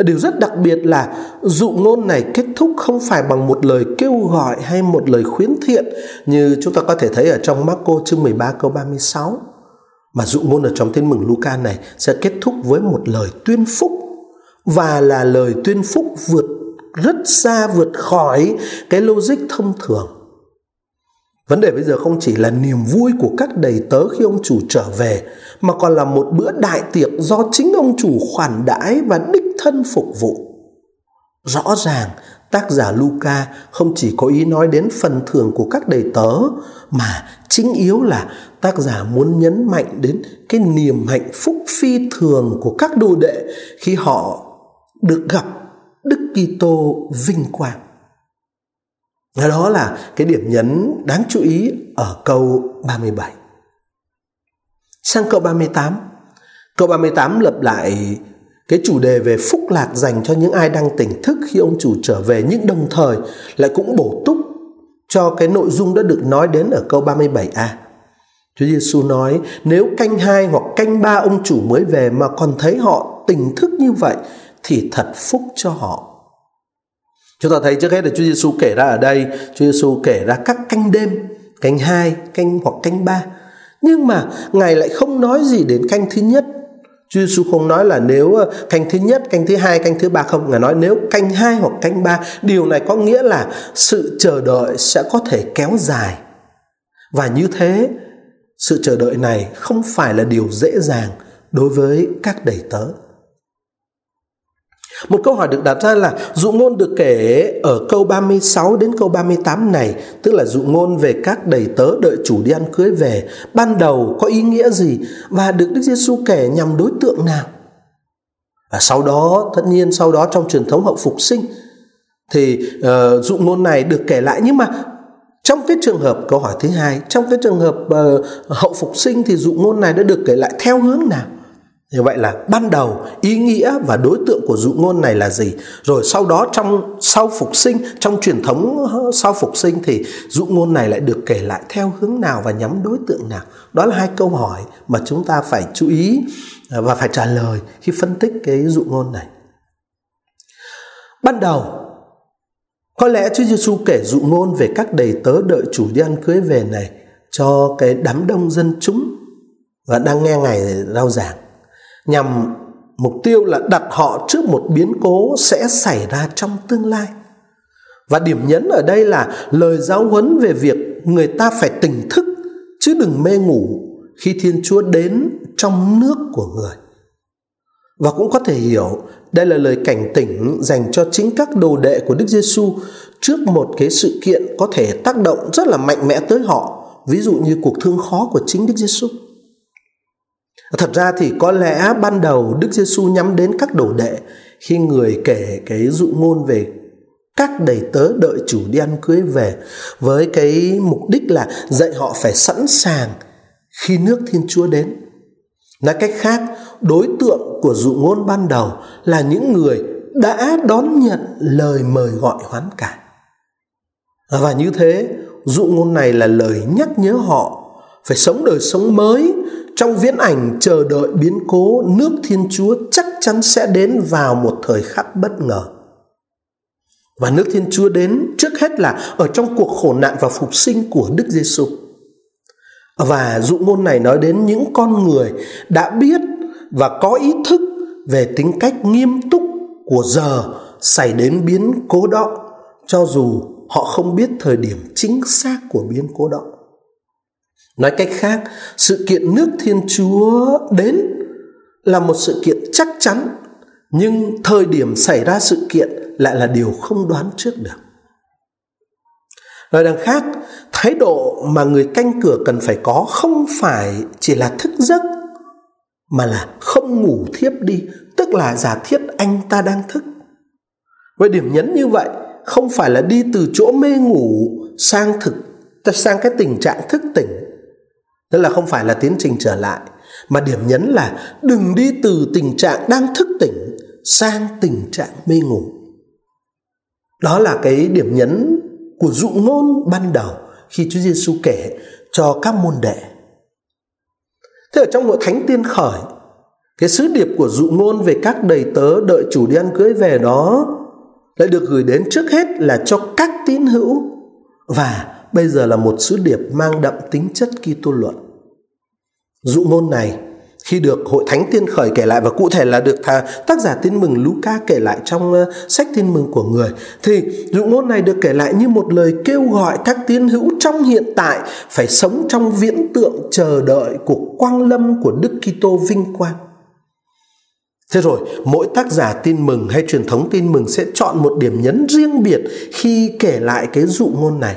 Điều 0.02 0.18
rất 0.18 0.38
đặc 0.38 0.52
biệt 0.62 0.86
là 0.86 1.16
dụ 1.42 1.70
ngôn 1.70 2.06
này 2.06 2.24
kết 2.34 2.44
thúc 2.56 2.70
không 2.76 3.00
phải 3.08 3.22
bằng 3.22 3.46
một 3.46 3.66
lời 3.66 3.84
kêu 3.98 4.18
gọi 4.32 4.56
hay 4.62 4.82
một 4.82 5.08
lời 5.10 5.24
khuyến 5.24 5.50
thiện 5.66 5.84
như 6.26 6.56
chúng 6.62 6.72
ta 6.72 6.82
có 6.82 6.94
thể 6.94 7.08
thấy 7.08 7.30
ở 7.30 7.38
trong 7.42 7.66
Marco 7.66 8.02
chương 8.04 8.22
13 8.22 8.52
câu 8.52 8.70
36 8.70 9.40
mà 10.14 10.26
dụ 10.26 10.40
ngôn 10.40 10.62
ở 10.62 10.72
trong 10.74 10.92
tin 10.92 11.10
mừng 11.10 11.26
Luca 11.26 11.56
này 11.56 11.78
sẽ 11.98 12.14
kết 12.20 12.32
thúc 12.40 12.54
với 12.64 12.80
một 12.80 13.08
lời 13.08 13.28
tuyên 13.44 13.64
phúc 13.64 13.92
và 14.64 15.00
là 15.00 15.24
lời 15.24 15.54
tuyên 15.64 15.82
phúc 15.82 16.06
vượt 16.26 16.44
rất 16.94 17.16
xa, 17.24 17.66
vượt 17.66 17.88
khỏi 17.94 18.56
cái 18.90 19.00
logic 19.00 19.38
thông 19.48 19.72
thường. 19.86 20.06
Vấn 21.48 21.60
đề 21.60 21.70
bây 21.70 21.82
giờ 21.82 21.98
không 21.98 22.20
chỉ 22.20 22.36
là 22.36 22.50
niềm 22.50 22.84
vui 22.84 23.12
của 23.20 23.30
các 23.38 23.56
đầy 23.56 23.80
tớ 23.90 24.08
khi 24.08 24.24
ông 24.24 24.38
chủ 24.42 24.58
trở 24.68 24.84
về, 24.98 25.22
mà 25.60 25.74
còn 25.74 25.94
là 25.94 26.04
một 26.04 26.26
bữa 26.36 26.52
đại 26.52 26.82
tiệc 26.92 27.08
do 27.18 27.48
chính 27.52 27.72
ông 27.72 27.96
chủ 27.96 28.18
khoản 28.34 28.64
đãi 28.64 29.00
và 29.06 29.20
đích 29.32 29.47
thân 29.58 29.82
phục 29.94 30.06
vụ. 30.20 30.54
Rõ 31.44 31.74
ràng, 31.76 32.08
tác 32.50 32.70
giả 32.70 32.92
Luca 32.92 33.46
không 33.70 33.92
chỉ 33.96 34.14
có 34.16 34.26
ý 34.26 34.44
nói 34.44 34.68
đến 34.68 34.88
phần 35.00 35.20
thưởng 35.26 35.52
của 35.54 35.68
các 35.70 35.88
đầy 35.88 36.04
tớ, 36.14 36.32
mà 36.90 37.28
chính 37.48 37.72
yếu 37.72 38.02
là 38.02 38.32
tác 38.60 38.78
giả 38.78 39.04
muốn 39.04 39.40
nhấn 39.40 39.66
mạnh 39.66 39.98
đến 40.00 40.22
cái 40.48 40.60
niềm 40.60 41.06
hạnh 41.06 41.30
phúc 41.34 41.56
phi 41.80 42.08
thường 42.12 42.58
của 42.62 42.74
các 42.78 42.96
đồ 42.96 43.16
đệ 43.16 43.44
khi 43.78 43.94
họ 43.94 44.44
được 45.02 45.26
gặp 45.28 45.44
Đức 46.04 46.32
Kitô 46.34 46.96
vinh 47.26 47.44
quang. 47.52 47.80
Đó 49.36 49.68
là 49.68 49.98
cái 50.16 50.26
điểm 50.26 50.50
nhấn 50.50 50.94
đáng 51.04 51.22
chú 51.28 51.40
ý 51.40 51.72
ở 51.96 52.16
câu 52.24 52.62
37. 52.86 53.32
Sang 55.02 55.24
câu 55.30 55.40
38. 55.40 55.94
Câu 56.76 56.88
38 56.88 57.40
lập 57.40 57.60
lại 57.60 58.18
cái 58.68 58.80
chủ 58.84 58.98
đề 58.98 59.18
về 59.18 59.36
phúc 59.50 59.60
lạc 59.68 59.88
dành 59.94 60.22
cho 60.24 60.34
những 60.34 60.52
ai 60.52 60.70
đang 60.70 60.96
tỉnh 60.96 61.22
thức 61.22 61.38
khi 61.48 61.60
ông 61.60 61.76
chủ 61.78 61.94
trở 62.02 62.20
về 62.20 62.44
nhưng 62.48 62.66
đồng 62.66 62.86
thời 62.90 63.16
lại 63.56 63.70
cũng 63.74 63.96
bổ 63.96 64.22
túc 64.26 64.36
cho 65.08 65.30
cái 65.30 65.48
nội 65.48 65.70
dung 65.70 65.94
đã 65.94 66.02
được 66.02 66.20
nói 66.26 66.48
đến 66.48 66.70
ở 66.70 66.84
câu 66.88 67.04
37a. 67.04 67.66
Chúa 68.58 68.66
Giêsu 68.66 69.02
nói 69.02 69.40
nếu 69.64 69.88
canh 69.96 70.18
hai 70.18 70.46
hoặc 70.46 70.62
canh 70.76 71.02
ba 71.02 71.14
ông 71.14 71.42
chủ 71.44 71.60
mới 71.60 71.84
về 71.84 72.10
mà 72.10 72.28
còn 72.28 72.54
thấy 72.58 72.76
họ 72.76 73.24
tỉnh 73.26 73.54
thức 73.56 73.70
như 73.78 73.92
vậy 73.92 74.16
thì 74.62 74.88
thật 74.92 75.12
phúc 75.16 75.42
cho 75.54 75.70
họ. 75.70 76.04
Chúng 77.40 77.52
ta 77.52 77.58
thấy 77.62 77.74
trước 77.74 77.92
hết 77.92 78.04
là 78.04 78.10
Chúa 78.10 78.24
Giêsu 78.24 78.54
kể 78.58 78.74
ra 78.74 78.84
ở 78.84 78.98
đây, 78.98 79.26
Chúa 79.54 79.64
Giêsu 79.64 80.00
kể 80.02 80.24
ra 80.26 80.36
các 80.44 80.56
canh 80.68 80.90
đêm, 80.90 81.28
canh 81.60 81.78
hai, 81.78 82.16
canh 82.34 82.58
hoặc 82.64 82.74
canh 82.82 83.04
ba. 83.04 83.24
Nhưng 83.82 84.06
mà 84.06 84.28
Ngài 84.52 84.76
lại 84.76 84.88
không 84.88 85.20
nói 85.20 85.40
gì 85.44 85.64
đến 85.64 85.88
canh 85.88 86.06
thứ 86.10 86.22
nhất. 86.22 86.44
Chúa 87.10 87.20
Giêsu 87.20 87.44
không 87.50 87.68
nói 87.68 87.84
là 87.84 87.98
nếu 87.98 88.34
ờ, 88.34 88.50
canh 88.70 88.90
thứ 88.90 88.98
nhất, 88.98 89.22
canh 89.30 89.46
thứ 89.46 89.56
hai, 89.56 89.78
canh 89.78 89.98
thứ 89.98 90.08
ba 90.08 90.22
không. 90.22 90.50
Ngài 90.50 90.60
nói 90.60 90.74
nếu 90.74 90.96
canh 91.10 91.30
hai 91.30 91.54
hoặc 91.54 91.72
canh 91.82 92.02
ba, 92.02 92.20
điều 92.42 92.66
này 92.66 92.80
có 92.88 92.96
nghĩa 92.96 93.22
là 93.22 93.46
sự 93.74 94.16
chờ 94.18 94.40
đợi 94.40 94.78
sẽ 94.78 95.02
có 95.10 95.20
thể 95.30 95.44
kéo 95.54 95.70
dài. 95.78 96.18
Và 97.12 97.26
như 97.26 97.48
thế, 97.58 97.88
sự 98.58 98.80
chờ 98.82 98.96
đợi 98.96 99.16
này 99.16 99.48
không 99.54 99.82
phải 99.86 100.14
là 100.14 100.24
điều 100.24 100.48
dễ 100.50 100.80
dàng 100.80 101.10
đối 101.52 101.68
với 101.68 102.08
các 102.22 102.44
đầy 102.44 102.62
tớ. 102.70 102.86
Một 105.08 105.20
câu 105.24 105.34
hỏi 105.34 105.48
được 105.48 105.64
đặt 105.64 105.82
ra 105.82 105.94
là 105.94 106.14
dụ 106.34 106.52
ngôn 106.52 106.78
được 106.78 106.94
kể 106.96 107.60
ở 107.62 107.80
câu 107.88 108.04
36 108.04 108.76
đến 108.76 108.90
câu 108.98 109.08
38 109.08 109.72
này, 109.72 109.94
tức 110.22 110.34
là 110.34 110.44
dụ 110.44 110.62
ngôn 110.62 110.96
về 110.96 111.14
các 111.24 111.46
đầy 111.46 111.66
tớ 111.76 111.90
đợi 112.00 112.16
chủ 112.24 112.42
đi 112.42 112.50
ăn 112.50 112.62
cưới 112.72 112.90
về, 112.90 113.28
ban 113.54 113.78
đầu 113.78 114.16
có 114.20 114.26
ý 114.26 114.42
nghĩa 114.42 114.70
gì 114.70 114.98
và 115.28 115.52
được 115.52 115.68
Đức 115.72 115.80
Giêsu 115.82 116.18
kể 116.26 116.48
nhằm 116.48 116.76
đối 116.76 116.90
tượng 117.00 117.24
nào? 117.24 117.44
Và 118.70 118.78
sau 118.80 119.02
đó, 119.02 119.52
tất 119.56 119.62
nhiên 119.68 119.92
sau 119.92 120.12
đó 120.12 120.26
trong 120.30 120.48
truyền 120.48 120.64
thống 120.64 120.84
hậu 120.84 120.96
phục 120.96 121.20
sinh 121.20 121.40
thì 122.32 122.70
uh, 122.78 123.24
dụ 123.24 123.38
ngôn 123.38 123.62
này 123.62 123.84
được 123.84 124.00
kể 124.06 124.20
lại 124.20 124.40
nhưng 124.44 124.56
mà 124.56 124.66
trong 125.42 125.60
cái 125.68 125.76
trường 125.82 126.00
hợp 126.00 126.18
câu 126.28 126.38
hỏi 126.38 126.54
thứ 126.60 126.68
hai, 126.68 127.00
trong 127.08 127.24
cái 127.30 127.38
trường 127.42 127.58
hợp 127.58 127.76
uh, 127.86 128.26
hậu 128.48 128.74
phục 128.74 128.96
sinh 128.96 129.22
thì 129.22 129.36
dụ 129.36 129.52
ngôn 129.52 129.80
này 129.80 129.92
đã 129.92 130.02
được 130.02 130.18
kể 130.26 130.36
lại 130.36 130.52
theo 130.58 130.82
hướng 130.82 131.08
nào? 131.08 131.26
Như 131.92 132.02
vậy 132.02 132.18
là 132.18 132.44
ban 132.48 132.70
đầu 132.70 133.06
ý 133.20 133.38
nghĩa 133.38 133.78
và 133.86 133.96
đối 133.96 134.18
tượng 134.26 134.40
của 134.46 134.56
dụ 134.56 134.72
ngôn 134.72 135.00
này 135.00 135.14
là 135.14 135.30
gì? 135.30 135.54
Rồi 135.82 136.02
sau 136.04 136.26
đó 136.26 136.46
trong 136.52 136.96
sau 137.00 137.30
phục 137.38 137.56
sinh, 137.56 137.78
trong 138.00 138.20
truyền 138.20 138.42
thống 138.42 138.86
ờ, 138.92 139.10
sau 139.14 139.34
phục 139.34 139.56
sinh 139.56 139.82
thì 139.84 140.04
dụ 140.28 140.46
ngôn 140.46 140.72
này 140.72 140.88
lại 140.88 141.00
được 141.00 141.18
kể 141.26 141.42
lại 141.42 141.62
theo 141.68 141.92
hướng 142.00 142.20
nào 142.20 142.42
và 142.44 142.50
nhắm 142.50 142.82
đối 142.82 142.98
tượng 143.06 143.28
nào? 143.28 143.44
Đó 143.72 143.86
là 143.86 143.96
hai 143.96 144.08
câu 144.16 144.28
hỏi 144.28 144.60
mà 144.88 144.98
chúng 145.04 145.24
ta 145.24 145.42
phải 145.42 145.64
chú 145.74 145.88
ý 145.88 146.20
ờ, 146.70 146.82
và 146.82 146.94
phải 146.94 147.08
trả 147.12 147.26
lời 147.26 147.60
khi 147.80 147.92
phân 148.00 148.14
tích 148.14 148.32
cái 148.44 148.66
dụ 148.66 148.84
ngôn 148.84 149.12
này. 149.12 149.26
Ban 151.22 151.40
đầu 151.40 151.64
có 152.98 153.08
lẽ 153.08 153.28
Chúa 153.34 153.44
Giêsu 153.44 153.78
kể 153.86 154.02
dụ 154.04 154.20
ngôn 154.20 154.54
về 154.54 154.72
các 154.76 154.92
đầy 154.92 155.14
tớ 155.24 155.42
đợi 155.42 155.62
chủ 155.72 155.86
đi 155.92 156.00
ăn 156.00 156.16
cưới 156.24 156.40
về 156.40 156.64
này 156.70 156.90
cho 157.30 157.76
cái 157.78 157.94
đám 157.94 158.26
đông 158.26 158.50
dân 158.50 158.76
chúng 158.80 159.14
và 159.86 159.98
đang 159.98 160.22
nghe 160.22 160.36
ngài 160.36 160.84
rao 160.94 161.10
giảng 161.10 161.36
nhằm 162.08 162.54
mục 162.98 163.12
tiêu 163.22 163.44
là 163.44 163.60
đặt 163.70 163.82
họ 163.90 164.26
trước 164.28 164.44
một 164.44 164.66
biến 164.68 164.92
cố 165.00 165.34
sẽ 165.38 165.68
xảy 165.68 166.06
ra 166.10 166.28
trong 166.34 166.50
tương 166.68 166.86
lai. 166.86 167.06
Và 168.08 168.18
điểm 168.18 168.40
nhấn 168.46 168.68
ở 168.68 168.82
đây 168.82 169.04
là 169.04 169.48
lời 169.50 169.78
giáo 169.80 170.08
huấn 170.08 170.38
về 170.38 170.52
việc 170.52 170.76
người 171.04 171.26
ta 171.26 171.50
phải 171.60 171.70
tỉnh 171.80 172.08
thức 172.10 172.24
chứ 172.80 172.94
đừng 173.00 173.22
mê 173.22 173.38
ngủ 173.38 173.68
khi 174.24 174.38
Thiên 174.40 174.60
Chúa 174.64 174.82
đến 174.82 175.38
trong 175.56 176.00
nước 176.00 176.16
của 176.32 176.46
người. 176.46 176.76
Và 177.98 178.10
cũng 178.10 178.30
có 178.30 178.38
thể 178.38 178.54
hiểu 178.54 179.02
đây 179.32 179.46
là 179.46 179.56
lời 179.56 179.78
cảnh 179.84 180.10
tỉnh 180.14 180.58
dành 180.62 180.92
cho 180.92 181.08
chính 181.12 181.36
các 181.36 181.56
đồ 181.56 181.76
đệ 181.76 182.00
của 182.00 182.14
Đức 182.14 182.28
Giêsu 182.28 182.74
trước 183.20 183.38
một 183.40 183.74
cái 183.76 183.90
sự 183.90 184.20
kiện 184.22 184.42
có 184.58 184.68
thể 184.72 184.92
tác 184.92 185.16
động 185.16 185.50
rất 185.52 185.66
là 185.66 185.76
mạnh 185.76 186.08
mẽ 186.08 186.20
tới 186.20 186.40
họ, 186.40 186.84
ví 187.08 187.20
dụ 187.20 187.32
như 187.32 187.56
cuộc 187.62 187.74
thương 187.80 187.98
khó 187.98 188.28
của 188.32 188.40
chính 188.46 188.66
Đức 188.66 188.76
Giêsu. 188.76 189.08
Thật 190.78 190.94
ra 190.94 191.12
thì 191.18 191.32
có 191.38 191.52
lẽ 191.52 191.94
ban 192.02 192.20
đầu 192.20 192.54
Đức 192.60 192.72
Giêsu 192.72 193.04
nhắm 193.04 193.36
đến 193.36 193.58
các 193.58 193.74
đồ 193.74 193.92
đệ 193.92 194.18
khi 194.60 194.78
người 194.78 195.20
kể 195.24 195.60
cái 195.66 195.88
dụ 195.88 196.08
ngôn 196.16 196.44
về 196.44 196.66
các 197.36 197.50
đầy 197.60 197.80
tớ 197.92 198.12
đợi 198.16 198.38
chủ 198.46 198.60
đi 198.70 198.78
ăn 198.78 198.96
cưới 199.02 199.22
về 199.22 199.56
với 200.00 200.30
cái 200.32 200.78
mục 200.82 201.00
đích 201.08 201.30
là 201.30 201.48
dạy 201.68 201.94
họ 201.94 202.16
phải 202.22 202.34
sẵn 202.34 202.66
sàng 202.66 203.08
khi 203.80 203.98
nước 203.98 204.20
Thiên 204.26 204.42
Chúa 204.48 204.66
đến. 204.66 204.96
Nói 205.82 205.94
cách 206.00 206.10
khác, 206.18 206.42
đối 206.80 207.08
tượng 207.20 207.40
của 207.62 207.74
dụ 207.74 207.94
ngôn 207.94 208.26
ban 208.26 208.48
đầu 208.48 208.72
là 209.04 209.20
những 209.20 209.52
người 209.52 209.82
đã 210.14 210.56
đón 210.68 211.00
nhận 211.00 211.20
lời 211.40 211.82
mời 211.82 212.10
gọi 212.10 212.36
hoán 212.42 212.64
cải. 212.76 212.98
Và 214.30 214.52
như 214.52 214.70
thế, 214.70 215.08
dụ 215.44 215.64
ngôn 215.64 215.94
này 215.94 216.12
là 216.12 216.26
lời 216.26 216.62
nhắc 216.76 216.98
nhớ 216.98 217.12
họ 217.12 217.57
phải 218.08 218.16
sống 218.16 218.44
đời 218.44 218.60
sống 218.60 218.96
mới 218.96 219.34
trong 219.76 219.96
viễn 219.96 220.16
ảnh, 220.16 220.56
chờ 220.60 220.84
đợi 220.90 221.08
biến 221.20 221.38
cố, 221.46 221.82
nước 221.96 222.10
Thiên 222.24 222.46
Chúa 222.50 222.76
chắc 222.90 223.06
chắn 223.20 223.42
sẽ 223.42 223.66
đến 223.66 224.02
vào 224.10 224.34
một 224.34 224.58
thời 224.62 224.82
khắc 224.82 225.16
bất 225.16 225.40
ngờ. 225.40 225.62
Và 227.20 227.30
nước 227.30 227.44
Thiên 227.52 227.64
Chúa 227.70 227.88
đến 227.88 228.34
trước 228.38 228.60
hết 228.60 228.80
là 228.80 229.14
ở 229.16 229.28
trong 229.28 229.56
cuộc 229.56 229.68
khổ 229.68 229.94
nạn 229.94 230.16
và 230.20 230.28
phục 230.28 230.54
sinh 230.54 230.90
của 230.90 231.10
Đức 231.14 231.24
Giêsu. 231.28 231.66
Và 232.96 233.40
dụ 233.40 233.58
ngôn 233.58 233.84
này 233.84 233.98
nói 233.98 234.18
đến 234.18 234.46
những 234.46 234.72
con 234.72 235.04
người 235.04 235.32
đã 235.68 235.90
biết 235.90 236.20
và 236.70 236.98
có 237.02 237.18
ý 237.22 237.32
thức 237.48 237.60
về 238.08 238.32
tính 238.36 238.52
cách 238.60 238.84
nghiêm 238.84 239.30
túc 239.30 239.42
của 239.86 240.02
giờ 240.06 240.44
xảy 240.80 241.12
đến 241.12 241.44
biến 241.44 241.72
cố 241.88 242.06
đó, 242.06 242.36
cho 242.86 243.06
dù 243.06 243.42
họ 243.68 243.84
không 243.84 244.16
biết 244.16 244.30
thời 244.40 244.56
điểm 244.56 244.76
chính 244.94 245.20
xác 245.26 245.58
của 245.70 245.82
biến 245.90 246.08
cố 246.16 246.28
đó. 246.28 246.40
Nói 247.78 247.90
cách 247.90 248.08
khác, 248.12 248.42
sự 248.76 249.04
kiện 249.08 249.34
nước 249.34 249.48
Thiên 249.58 249.80
Chúa 249.88 250.58
đến 250.70 251.00
là 251.84 252.00
một 252.00 252.14
sự 252.14 252.40
kiện 252.44 252.56
chắc 252.72 252.88
chắn, 252.98 253.28
nhưng 253.90 254.42
thời 254.44 254.64
điểm 254.64 254.96
xảy 254.96 255.24
ra 255.24 255.38
sự 255.40 255.66
kiện 255.68 255.88
lại 256.18 256.36
là 256.36 256.46
điều 256.46 256.72
không 256.80 257.08
đoán 257.08 257.30
trước 257.36 257.54
được. 257.56 257.78
Nói 259.72 259.84
đằng 259.84 259.96
khác, 260.00 260.24
thái 260.72 260.94
độ 260.94 261.44
mà 261.46 261.64
người 261.64 261.88
canh 261.94 262.20
cửa 262.22 262.38
cần 262.44 262.60
phải 262.60 262.78
có 262.82 263.06
không 263.08 263.46
phải 263.60 263.94
chỉ 264.20 264.34
là 264.34 264.54
thức 264.58 264.72
giấc 264.78 265.02
mà 266.10 266.26
là 266.26 266.46
không 266.60 267.02
ngủ 267.02 267.26
thiếp 267.34 267.52
đi, 267.60 267.82
tức 268.16 268.34
là 268.34 268.56
giả 268.56 268.80
thiết 268.84 269.00
anh 269.18 269.40
ta 269.48 269.62
đang 269.62 269.82
thức. 269.88 270.04
với 271.18 271.28
điểm 271.28 271.52
nhấn 271.52 271.74
như 271.74 271.86
vậy 271.86 272.08
không 272.44 272.70
phải 272.70 272.90
là 272.90 273.00
đi 273.00 273.24
từ 273.32 273.50
chỗ 273.54 273.72
mê 273.72 273.90
ngủ 273.90 274.48
sang 274.78 275.20
thực 275.20 275.34
sang 275.94 276.18
cái 276.22 276.32
tình 276.38 276.60
trạng 276.60 276.80
thức 276.88 277.02
tỉnh 277.14 277.47
Tức 278.30 278.38
là 278.38 278.48
không 278.48 278.66
phải 278.66 278.84
là 278.84 278.94
tiến 278.94 279.16
trình 279.18 279.36
trở 279.38 279.56
lại, 279.56 279.80
Mà 280.28 280.40
điểm 280.40 280.58
nhấn 280.66 280.82
là 280.82 281.36
đừng 281.42 281.74
đi 281.74 281.92
từ 282.02 282.26
tình 282.34 282.56
trạng 282.56 282.88
đang 282.88 283.14
thức 283.14 283.28
tỉnh 283.40 283.76
Sang 284.04 284.46
tình 284.60 284.88
trạng 284.92 285.10
mê 285.26 285.40
ngủ. 285.40 285.62
Đó 287.22 287.38
là 287.38 287.58
cái 287.62 287.88
điểm 287.88 288.14
nhấn 288.14 288.60
của 288.98 289.10
dụ 289.10 289.28
ngôn 289.28 289.90
ban 289.90 290.12
đầu 290.12 290.30
Khi 290.70 290.88
Chúa 290.90 291.00
Giêsu 291.00 291.34
kể 291.42 291.78
cho 292.12 292.38
các 292.42 292.54
môn 292.54 292.74
đệ. 292.82 293.02
Thế 294.74 294.82
ở 294.82 294.86
trong 294.92 295.04
hội 295.04 295.18
thánh 295.20 295.42
tiên 295.46 295.64
khởi, 295.64 296.00
Cái 296.78 296.88
sứ 296.88 297.08
điệp 297.08 297.28
của 297.38 297.48
dụ 297.48 297.68
ngôn 297.70 298.02
về 298.02 298.16
các 298.22 298.44
đầy 298.44 298.64
tớ 298.74 299.00
đợi 299.06 299.24
chủ 299.30 299.46
đi 299.46 299.56
ăn 299.56 299.70
cưới 299.74 299.94
về 299.94 300.18
đó 300.18 300.66
lại 301.36 301.48
được 301.48 301.62
gửi 301.68 301.82
đến 301.82 302.04
trước 302.10 302.30
hết 302.30 302.46
là 302.58 302.82
cho 302.86 303.00
các 303.16 303.30
tín 303.46 303.66
hữu 303.66 304.02
và 304.66 305.17
bây 305.32 305.48
giờ 305.48 305.66
là 305.66 305.76
một 305.76 305.96
sứ 305.98 306.16
điệp 306.16 306.38
mang 306.52 306.80
đậm 306.80 306.94
tính 307.10 307.28
chất 307.34 307.48
Kitô 307.62 307.90
luận. 307.90 308.14
Dụ 309.42 309.64
ngôn 309.64 309.90
này 309.90 310.18
khi 310.64 310.80
được 310.80 310.98
hội 311.06 311.24
thánh 311.26 311.44
tiên 311.50 311.66
khởi 311.66 311.90
kể 311.94 312.06
lại 312.06 312.20
và 312.20 312.30
cụ 312.30 312.48
thể 312.48 312.64
là 312.64 312.80
được 312.80 312.96
tác 313.46 313.60
giả 313.60 313.74
tin 313.74 314.00
mừng 314.00 314.22
Luca 314.24 314.60
kể 314.66 314.80
lại 314.80 314.98
trong 315.04 315.32
uh, 315.32 315.48
sách 315.68 315.88
tin 315.94 316.14
mừng 316.14 316.32
của 316.32 316.42
người 316.42 316.70
thì 317.02 317.22
dụ 317.52 317.64
ngôn 317.64 317.88
này 317.88 318.02
được 318.02 318.16
kể 318.22 318.32
lại 318.32 318.54
như 318.54 318.68
một 318.68 318.92
lời 318.92 319.14
kêu 319.24 319.42
gọi 319.42 319.78
các 319.84 319.96
tín 320.06 320.28
hữu 320.28 320.50
trong 320.60 320.82
hiện 320.82 321.04
tại 321.16 321.38
phải 321.70 321.86
sống 321.86 322.26
trong 322.28 322.52
viễn 322.52 322.92
tượng 322.92 323.14
chờ 323.30 323.62
đợi 323.62 323.94
của 324.04 324.18
quang 324.38 324.68
lâm 324.68 325.02
của 325.02 325.10
Đức 325.10 325.40
Kitô 325.42 325.76
vinh 325.76 326.14
quang. 326.14 326.34
Thế 327.92 328.00
rồi, 328.00 328.20
mỗi 328.44 328.68
tác 328.74 328.92
giả 328.92 329.12
tin 329.12 329.46
mừng 329.46 329.68
hay 329.68 329.84
truyền 329.88 330.06
thống 330.06 330.28
tin 330.30 330.52
mừng 330.52 330.68
sẽ 330.68 330.84
chọn 330.94 331.22
một 331.22 331.36
điểm 331.38 331.62
nhấn 331.62 331.86
riêng 331.88 332.22
biệt 332.22 332.40
khi 332.72 333.12
kể 333.20 333.40
lại 333.40 333.68
cái 333.72 333.86
dụ 333.86 334.06
ngôn 334.06 334.40
này. 334.40 334.56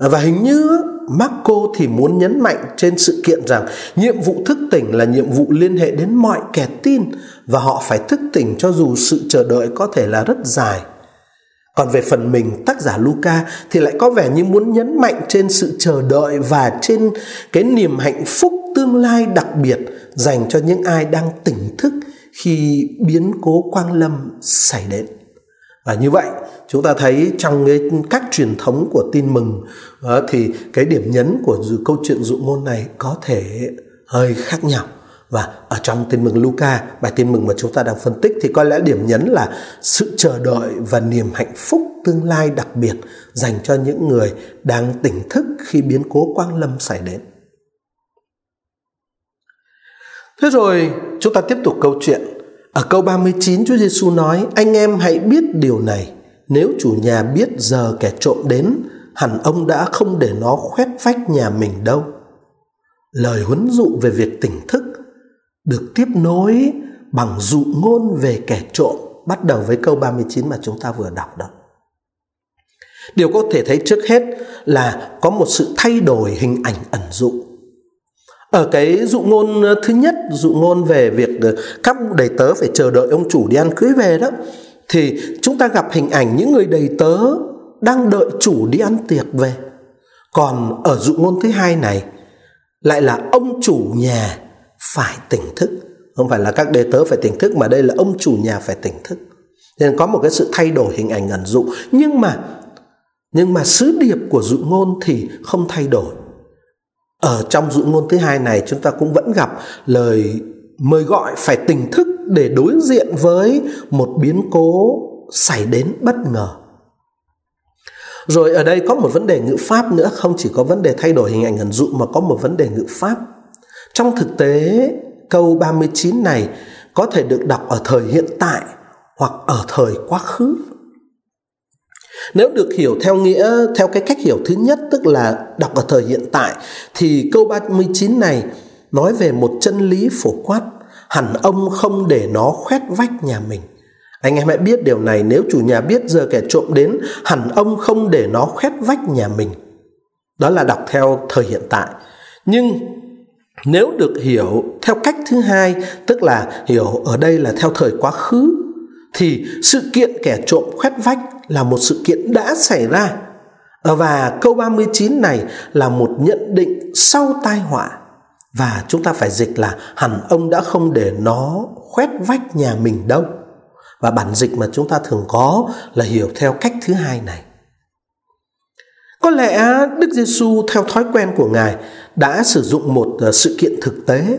À, 0.00 0.08
và 0.08 0.18
hình 0.18 0.42
như 0.42 0.82
Marco 1.08 1.54
thì 1.76 1.88
muốn 1.88 2.18
nhấn 2.18 2.40
mạnh 2.40 2.64
trên 2.76 2.98
sự 2.98 3.22
kiện 3.24 3.46
rằng 3.46 3.66
nhiệm 3.96 4.20
vụ 4.20 4.42
thức 4.46 4.58
tỉnh 4.70 4.94
là 4.94 5.04
nhiệm 5.04 5.30
vụ 5.30 5.46
liên 5.50 5.76
hệ 5.76 5.90
đến 5.90 6.14
mọi 6.14 6.38
kẻ 6.52 6.68
tin 6.82 7.02
và 7.46 7.60
họ 7.60 7.82
phải 7.86 7.98
thức 8.08 8.20
tỉnh 8.32 8.54
cho 8.58 8.72
dù 8.72 8.96
sự 8.96 9.20
chờ 9.28 9.44
đợi 9.48 9.68
có 9.74 9.86
thể 9.86 10.06
là 10.06 10.24
rất 10.24 10.36
dài. 10.44 10.80
Còn 11.76 11.88
về 11.88 12.02
phần 12.02 12.32
mình, 12.32 12.62
tác 12.66 12.80
giả 12.80 12.98
Luca 12.98 13.44
thì 13.70 13.80
lại 13.80 13.94
có 13.98 14.10
vẻ 14.10 14.30
như 14.34 14.44
muốn 14.44 14.72
nhấn 14.72 15.00
mạnh 15.00 15.20
trên 15.28 15.48
sự 15.48 15.76
chờ 15.78 16.02
đợi 16.10 16.38
và 16.38 16.72
trên 16.82 17.10
cái 17.52 17.62
niềm 17.62 17.98
hạnh 17.98 18.24
phúc 18.26 18.52
tương 18.74 18.96
lai 18.96 19.26
đặc 19.26 19.46
biệt 19.62 19.78
dành 20.14 20.48
cho 20.48 20.58
những 20.58 20.82
ai 20.82 21.04
đang 21.04 21.28
tỉnh 21.44 21.76
thức 21.78 21.92
khi 22.32 22.88
biến 23.06 23.32
cố 23.42 23.70
quang 23.72 23.92
lâm 23.92 24.38
xảy 24.40 24.84
đến. 24.90 25.06
Và 25.84 25.94
như 25.94 26.10
vậy, 26.10 26.26
chúng 26.72 26.82
ta 26.82 26.94
thấy 26.94 27.32
trong 27.38 27.66
cái 27.66 27.80
cách 28.10 28.22
truyền 28.30 28.56
thống 28.58 28.88
của 28.92 29.10
tin 29.12 29.34
mừng 29.34 29.62
ờ, 30.00 30.26
thì 30.28 30.50
cái 30.72 30.84
điểm 30.84 31.10
nhấn 31.10 31.42
của 31.44 31.64
câu 31.84 31.96
chuyện 32.02 32.22
dụ 32.22 32.36
ngôn 32.36 32.64
này 32.64 32.86
có 32.98 33.16
thể 33.22 33.70
hơi 34.06 34.34
khác 34.34 34.64
nhau 34.64 34.84
và 35.30 35.48
ở 35.68 35.78
trong 35.82 36.04
tin 36.10 36.24
mừng 36.24 36.42
Luca, 36.42 36.84
bài 37.02 37.12
tin 37.16 37.32
mừng 37.32 37.46
mà 37.46 37.54
chúng 37.56 37.72
ta 37.72 37.82
đang 37.82 37.98
phân 37.98 38.20
tích 38.22 38.32
thì 38.42 38.48
có 38.52 38.64
lẽ 38.64 38.80
điểm 38.80 39.06
nhấn 39.06 39.26
là 39.26 39.48
sự 39.82 40.14
chờ 40.16 40.38
đợi 40.38 40.70
và 40.90 41.00
niềm 41.00 41.30
hạnh 41.34 41.52
phúc 41.56 41.82
tương 42.04 42.24
lai 42.24 42.50
đặc 42.50 42.76
biệt 42.76 42.94
dành 43.32 43.58
cho 43.62 43.74
những 43.74 44.08
người 44.08 44.34
đang 44.64 44.94
tỉnh 45.02 45.28
thức 45.30 45.44
khi 45.66 45.82
biến 45.82 46.02
cố 46.10 46.34
quang 46.34 46.58
lâm 46.58 46.78
xảy 46.78 47.00
đến. 47.04 47.20
Thế 50.42 50.50
rồi 50.50 50.90
chúng 51.20 51.32
ta 51.32 51.40
tiếp 51.40 51.56
tục 51.64 51.74
câu 51.80 51.98
chuyện. 52.00 52.20
Ở 52.72 52.82
câu 52.90 53.02
39 53.02 53.64
Chúa 53.64 53.76
Giêsu 53.76 54.10
nói: 54.10 54.46
"Anh 54.54 54.76
em 54.76 54.98
hãy 54.98 55.18
biết 55.18 55.44
điều 55.54 55.80
này, 55.80 56.12
nếu 56.50 56.68
chủ 56.78 56.96
nhà 57.02 57.22
biết 57.22 57.48
giờ 57.58 57.96
kẻ 58.00 58.12
trộm 58.20 58.36
đến, 58.48 58.74
hẳn 59.14 59.38
ông 59.42 59.66
đã 59.66 59.84
không 59.84 60.18
để 60.18 60.32
nó 60.40 60.56
khoét 60.56 60.88
vách 61.02 61.30
nhà 61.30 61.50
mình 61.50 61.84
đâu." 61.84 62.04
Lời 63.12 63.42
huấn 63.42 63.68
dụ 63.70 63.98
về 64.02 64.10
việc 64.10 64.40
tỉnh 64.40 64.60
thức 64.68 64.82
được 65.64 65.92
tiếp 65.94 66.06
nối 66.14 66.72
bằng 67.12 67.36
dụ 67.38 67.64
ngôn 67.76 68.16
về 68.16 68.40
kẻ 68.46 68.62
trộm 68.72 68.96
bắt 69.26 69.44
đầu 69.44 69.60
với 69.66 69.76
câu 69.76 69.96
39 69.96 70.48
mà 70.48 70.58
chúng 70.62 70.80
ta 70.80 70.92
vừa 70.92 71.10
đọc 71.10 71.38
đó. 71.38 71.46
Điều 73.16 73.32
có 73.32 73.42
thể 73.50 73.62
thấy 73.64 73.82
trước 73.84 73.98
hết 74.08 74.22
là 74.64 75.10
có 75.20 75.30
một 75.30 75.46
sự 75.48 75.74
thay 75.76 76.00
đổi 76.00 76.30
hình 76.30 76.62
ảnh 76.64 76.74
ẩn 76.90 77.00
dụ. 77.10 77.32
Ở 78.50 78.68
cái 78.72 79.06
dụ 79.06 79.20
ngôn 79.20 79.64
thứ 79.82 79.94
nhất, 79.94 80.14
dụ 80.30 80.52
ngôn 80.54 80.84
về 80.84 81.10
việc 81.10 81.30
các 81.82 81.96
đầy 82.16 82.28
tớ 82.28 82.54
phải 82.54 82.68
chờ 82.74 82.90
đợi 82.90 83.08
ông 83.10 83.28
chủ 83.28 83.48
đi 83.48 83.56
ăn 83.56 83.70
cưới 83.76 83.92
về 83.96 84.18
đó, 84.18 84.30
thì 84.90 85.20
chúng 85.42 85.58
ta 85.58 85.68
gặp 85.68 85.86
hình 85.92 86.10
ảnh 86.10 86.36
những 86.36 86.52
người 86.52 86.66
đầy 86.66 86.90
tớ 86.98 87.18
đang 87.80 88.10
đợi 88.10 88.30
chủ 88.40 88.66
đi 88.66 88.78
ăn 88.78 88.96
tiệc 89.08 89.26
về. 89.32 89.54
Còn 90.32 90.82
ở 90.84 90.96
dụ 90.96 91.14
ngôn 91.14 91.40
thứ 91.42 91.50
hai 91.50 91.76
này, 91.76 92.04
lại 92.80 93.02
là 93.02 93.28
ông 93.32 93.60
chủ 93.62 93.92
nhà 93.94 94.38
phải 94.94 95.16
tỉnh 95.28 95.54
thức. 95.56 95.70
Không 96.16 96.28
phải 96.28 96.38
là 96.38 96.52
các 96.52 96.70
đề 96.70 96.84
tớ 96.92 97.04
phải 97.04 97.18
tỉnh 97.22 97.38
thức, 97.38 97.56
mà 97.56 97.68
đây 97.68 97.82
là 97.82 97.94
ông 97.98 98.18
chủ 98.18 98.38
nhà 98.42 98.58
phải 98.58 98.76
tỉnh 98.76 98.94
thức. 99.04 99.18
Nên 99.80 99.96
có 99.96 100.06
một 100.06 100.18
cái 100.22 100.30
sự 100.30 100.48
thay 100.52 100.70
đổi 100.70 100.94
hình 100.96 101.08
ảnh 101.08 101.28
ẩn 101.28 101.46
dụ. 101.46 101.66
Nhưng 101.92 102.20
mà 102.20 102.38
nhưng 103.32 103.52
mà 103.52 103.64
sứ 103.64 103.98
điệp 104.00 104.18
của 104.30 104.42
dụ 104.42 104.58
ngôn 104.58 104.98
thì 105.02 105.28
không 105.42 105.66
thay 105.68 105.86
đổi. 105.86 106.14
Ở 107.20 107.44
trong 107.48 107.70
dụ 107.70 107.84
ngôn 107.84 108.08
thứ 108.08 108.16
hai 108.16 108.38
này, 108.38 108.62
chúng 108.66 108.80
ta 108.80 108.90
cũng 108.90 109.12
vẫn 109.12 109.32
gặp 109.32 109.58
lời 109.86 110.40
mời 110.80 111.02
gọi 111.02 111.32
phải 111.36 111.56
tỉnh 111.56 111.90
thức 111.90 112.06
để 112.26 112.48
đối 112.48 112.80
diện 112.80 113.08
với 113.20 113.62
một 113.90 114.08
biến 114.20 114.42
cố 114.50 114.98
xảy 115.32 115.64
đến 115.64 115.94
bất 116.00 116.16
ngờ 116.32 116.48
rồi 118.26 118.54
ở 118.54 118.62
đây 118.62 118.82
có 118.88 118.94
một 118.94 119.10
vấn 119.12 119.26
đề 119.26 119.40
ngữ 119.40 119.56
pháp 119.58 119.92
nữa 119.92 120.10
không 120.12 120.34
chỉ 120.36 120.50
có 120.54 120.64
vấn 120.64 120.82
đề 120.82 120.94
thay 120.98 121.12
đổi 121.12 121.30
hình 121.30 121.44
ảnh 121.44 121.58
ẩn 121.58 121.72
dụ 121.72 121.86
mà 121.92 122.06
có 122.06 122.20
một 122.20 122.38
vấn 122.42 122.56
đề 122.56 122.68
ngữ 122.68 122.84
pháp 122.88 123.16
trong 123.92 124.16
thực 124.16 124.36
tế, 124.38 124.88
câu 125.30 125.54
39 125.54 126.22
này 126.22 126.48
có 126.94 127.06
thể 127.06 127.22
được 127.22 127.46
đọc 127.46 127.68
ở 127.68 127.80
thời 127.84 128.02
hiện 128.02 128.24
tại 128.40 128.62
hoặc 129.16 129.32
ở 129.46 129.64
thời 129.68 129.92
quá 130.08 130.18
khứ. 130.18 130.56
Nếu 132.34 132.50
được 132.54 132.68
hiểu 132.78 132.96
theo 133.02 133.14
nghĩa 133.14 133.66
theo 133.76 133.88
cái 133.88 134.02
cách 134.06 134.18
hiểu 134.18 134.38
thứ 134.44 134.54
nhất 134.58 134.78
tức 134.90 135.06
là 135.06 135.46
đọc 135.58 135.74
ở 135.74 135.84
thời 135.88 136.02
hiện 136.02 136.24
tại 136.32 136.54
thì 136.94 137.30
câu 137.32 137.44
39 137.44 138.20
này 138.20 138.44
nói 138.92 139.12
về 139.12 139.32
một 139.32 139.52
chân 139.60 139.78
lý 139.78 140.08
phổ 140.22 140.34
quát, 140.44 140.60
hẳn 141.08 141.32
ông 141.42 141.70
không 141.70 142.08
để 142.08 142.28
nó 142.32 142.50
khoét 142.50 142.82
vách 142.88 143.24
nhà 143.24 143.40
mình. 143.48 143.60
Anh 144.20 144.36
em 144.36 144.48
hãy 144.48 144.58
biết 144.58 144.84
điều 144.84 144.98
này 144.98 145.22
nếu 145.22 145.42
chủ 145.50 145.58
nhà 145.58 145.80
biết 145.80 146.02
giờ 146.06 146.28
kẻ 146.30 146.40
trộm 146.48 146.64
đến, 146.74 146.98
hẳn 147.24 147.48
ông 147.54 147.76
không 147.78 148.10
để 148.10 148.26
nó 148.26 148.44
khoét 148.44 148.72
vách 148.80 149.08
nhà 149.08 149.28
mình. 149.28 149.50
Đó 150.38 150.50
là 150.50 150.64
đọc 150.64 150.84
theo 150.88 151.26
thời 151.28 151.44
hiện 151.44 151.62
tại. 151.70 151.88
Nhưng 152.46 152.78
nếu 153.66 153.92
được 153.98 154.14
hiểu 154.22 154.64
theo 154.82 154.96
cách 155.04 155.16
thứ 155.30 155.40
hai 155.40 155.74
tức 156.06 156.22
là 156.22 156.64
hiểu 156.66 157.02
ở 157.04 157.16
đây 157.16 157.38
là 157.38 157.52
theo 157.60 157.70
thời 157.74 157.90
quá 158.00 158.10
khứ 158.10 158.54
thì 159.14 159.44
sự 159.62 159.90
kiện 159.92 160.10
kẻ 160.22 160.38
trộm 160.46 160.64
khoét 160.76 160.92
vách 161.04 161.18
là 161.48 161.62
một 161.62 161.78
sự 161.80 162.00
kiện 162.04 162.32
đã 162.32 162.54
xảy 162.54 162.86
ra 162.86 163.16
và 163.82 164.38
câu 164.40 164.54
39 164.54 165.20
này 165.20 165.44
là 165.72 165.88
một 165.88 166.10
nhận 166.20 166.54
định 166.54 166.92
sau 166.94 167.40
tai 167.44 167.58
họa 167.58 167.99
và 168.54 168.84
chúng 168.88 169.02
ta 169.02 169.12
phải 169.12 169.30
dịch 169.30 169.58
là 169.58 169.76
hẳn 169.96 170.20
ông 170.28 170.50
đã 170.50 170.60
không 170.60 170.92
để 170.92 171.12
nó 171.18 171.66
khoét 171.74 172.10
vách 172.20 172.56
nhà 172.56 172.74
mình 172.82 173.08
đâu. 173.08 173.24
Và 174.00 174.10
bản 174.10 174.34
dịch 174.34 174.52
mà 174.56 174.66
chúng 174.72 174.88
ta 174.88 174.98
thường 175.04 175.24
có 175.28 175.68
là 175.94 176.04
hiểu 176.04 176.28
theo 176.34 176.52
cách 176.52 176.72
thứ 176.84 176.94
hai 176.94 177.20
này. 177.20 177.42
Có 179.20 179.30
lẽ 179.30 179.86
Đức 179.98 180.08
Giêsu, 180.12 180.66
theo 180.72 180.84
thói 180.84 181.04
quen 181.12 181.32
của 181.36 181.48
Ngài, 181.48 181.76
đã 182.16 182.42
sử 182.42 182.62
dụng 182.62 182.94
một 182.94 183.16
ờ, 183.20 183.32
sự 183.32 183.56
kiện 183.58 183.72
thực 183.82 184.06
tế. 184.06 184.38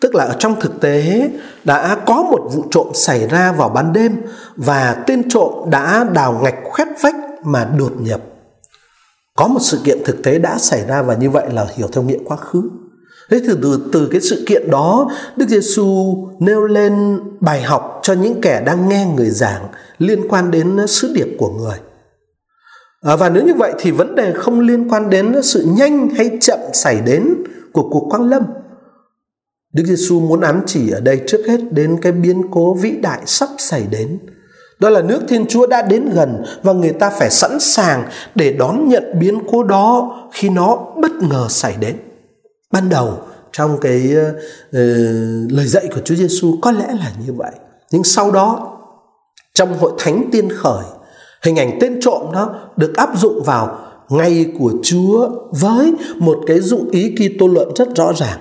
Tức 0.00 0.14
là 0.14 0.24
ở 0.24 0.36
trong 0.38 0.60
thực 0.60 0.80
tế, 0.80 1.30
đã 1.64 1.96
có 2.06 2.22
một 2.22 2.50
vụ 2.52 2.64
trộm 2.70 2.86
xảy 2.94 3.28
ra 3.28 3.52
vào 3.52 3.68
ban 3.68 3.92
đêm 3.92 4.22
và 4.56 4.96
tên 5.06 5.28
trộm 5.28 5.70
đã 5.70 6.04
đào 6.04 6.40
ngạch 6.42 6.54
khoét 6.64 6.88
vách 7.00 7.14
mà 7.44 7.64
đột 7.78 7.92
nhập. 7.98 8.20
Có 9.36 9.48
một 9.48 9.60
sự 9.60 9.80
kiện 9.84 9.98
thực 10.04 10.22
tế 10.24 10.38
đã 10.38 10.58
xảy 10.58 10.86
ra 10.86 11.02
và 11.02 11.14
như 11.14 11.30
vậy 11.30 11.46
là 11.52 11.66
hiểu 11.74 11.88
theo 11.92 12.02
nghĩa 12.02 12.18
quá 12.24 12.36
khứ 12.36 12.62
thế 13.30 13.40
từ 13.46 13.58
từ 13.62 13.80
từ 13.92 14.08
cái 14.12 14.20
sự 14.20 14.44
kiện 14.46 14.70
đó 14.70 15.10
Đức 15.36 15.48
Giêsu 15.48 16.16
nêu 16.40 16.64
lên 16.64 17.20
bài 17.40 17.62
học 17.62 18.00
cho 18.02 18.12
những 18.12 18.40
kẻ 18.40 18.62
đang 18.66 18.88
nghe 18.88 19.06
người 19.16 19.30
giảng 19.30 19.68
liên 19.98 20.28
quan 20.28 20.50
đến 20.50 20.86
sứ 20.86 21.12
điệp 21.14 21.36
của 21.38 21.50
người 21.50 21.78
À, 23.00 23.16
và 23.16 23.28
nếu 23.28 23.44
như 23.44 23.54
vậy 23.54 23.72
thì 23.78 23.90
vấn 23.90 24.14
đề 24.14 24.32
không 24.32 24.60
liên 24.60 24.88
quan 24.88 25.10
đến 25.10 25.42
sự 25.42 25.66
nhanh 25.76 26.08
hay 26.08 26.38
chậm 26.40 26.58
xảy 26.72 27.00
đến 27.06 27.34
của 27.72 27.88
cuộc 27.90 28.06
quang 28.10 28.28
lâm. 28.28 28.42
Đức 29.72 29.84
Giêsu 29.86 30.20
muốn 30.20 30.40
ám 30.40 30.62
chỉ 30.66 30.90
ở 30.90 31.00
đây 31.00 31.20
trước 31.26 31.40
hết 31.48 31.60
đến 31.70 31.98
cái 32.02 32.12
biến 32.12 32.42
cố 32.50 32.74
vĩ 32.74 32.90
đại 32.90 33.20
sắp 33.26 33.48
xảy 33.58 33.86
đến. 33.90 34.18
Đó 34.80 34.90
là 34.90 35.02
nước 35.02 35.20
Thiên 35.28 35.46
Chúa 35.46 35.66
đã 35.66 35.82
đến 35.82 36.10
gần 36.14 36.44
và 36.62 36.72
người 36.72 36.92
ta 36.92 37.10
phải 37.10 37.30
sẵn 37.30 37.60
sàng 37.60 38.08
để 38.34 38.52
đón 38.52 38.88
nhận 38.88 39.04
biến 39.20 39.38
cố 39.50 39.62
đó 39.62 40.16
khi 40.32 40.48
nó 40.48 40.78
bất 41.02 41.12
ngờ 41.30 41.46
xảy 41.48 41.74
đến. 41.80 41.96
Ban 42.72 42.88
đầu 42.88 43.18
trong 43.52 43.78
cái 43.80 44.14
uh, 44.16 44.76
lời 45.52 45.66
dạy 45.66 45.88
của 45.94 46.00
Chúa 46.04 46.14
Giêsu 46.14 46.58
có 46.62 46.72
lẽ 46.72 46.86
là 46.86 47.12
như 47.26 47.32
vậy. 47.32 47.52
Nhưng 47.90 48.04
sau 48.04 48.30
đó 48.30 48.76
trong 49.54 49.78
hội 49.78 49.92
thánh 49.98 50.28
tiên 50.32 50.48
khởi 50.56 50.84
Hình 51.42 51.56
ảnh 51.56 51.78
tên 51.80 52.00
trộm 52.00 52.32
đó 52.32 52.54
được 52.76 52.96
áp 52.96 53.10
dụng 53.18 53.42
vào 53.42 53.78
ngày 54.08 54.46
của 54.58 54.72
Chúa 54.82 55.28
với 55.50 55.92
một 56.16 56.38
cái 56.46 56.60
dụng 56.60 56.90
ý 56.90 57.14
Kitô 57.14 57.46
luận 57.46 57.68
rất 57.76 57.88
rõ 57.96 58.12
ràng. 58.16 58.40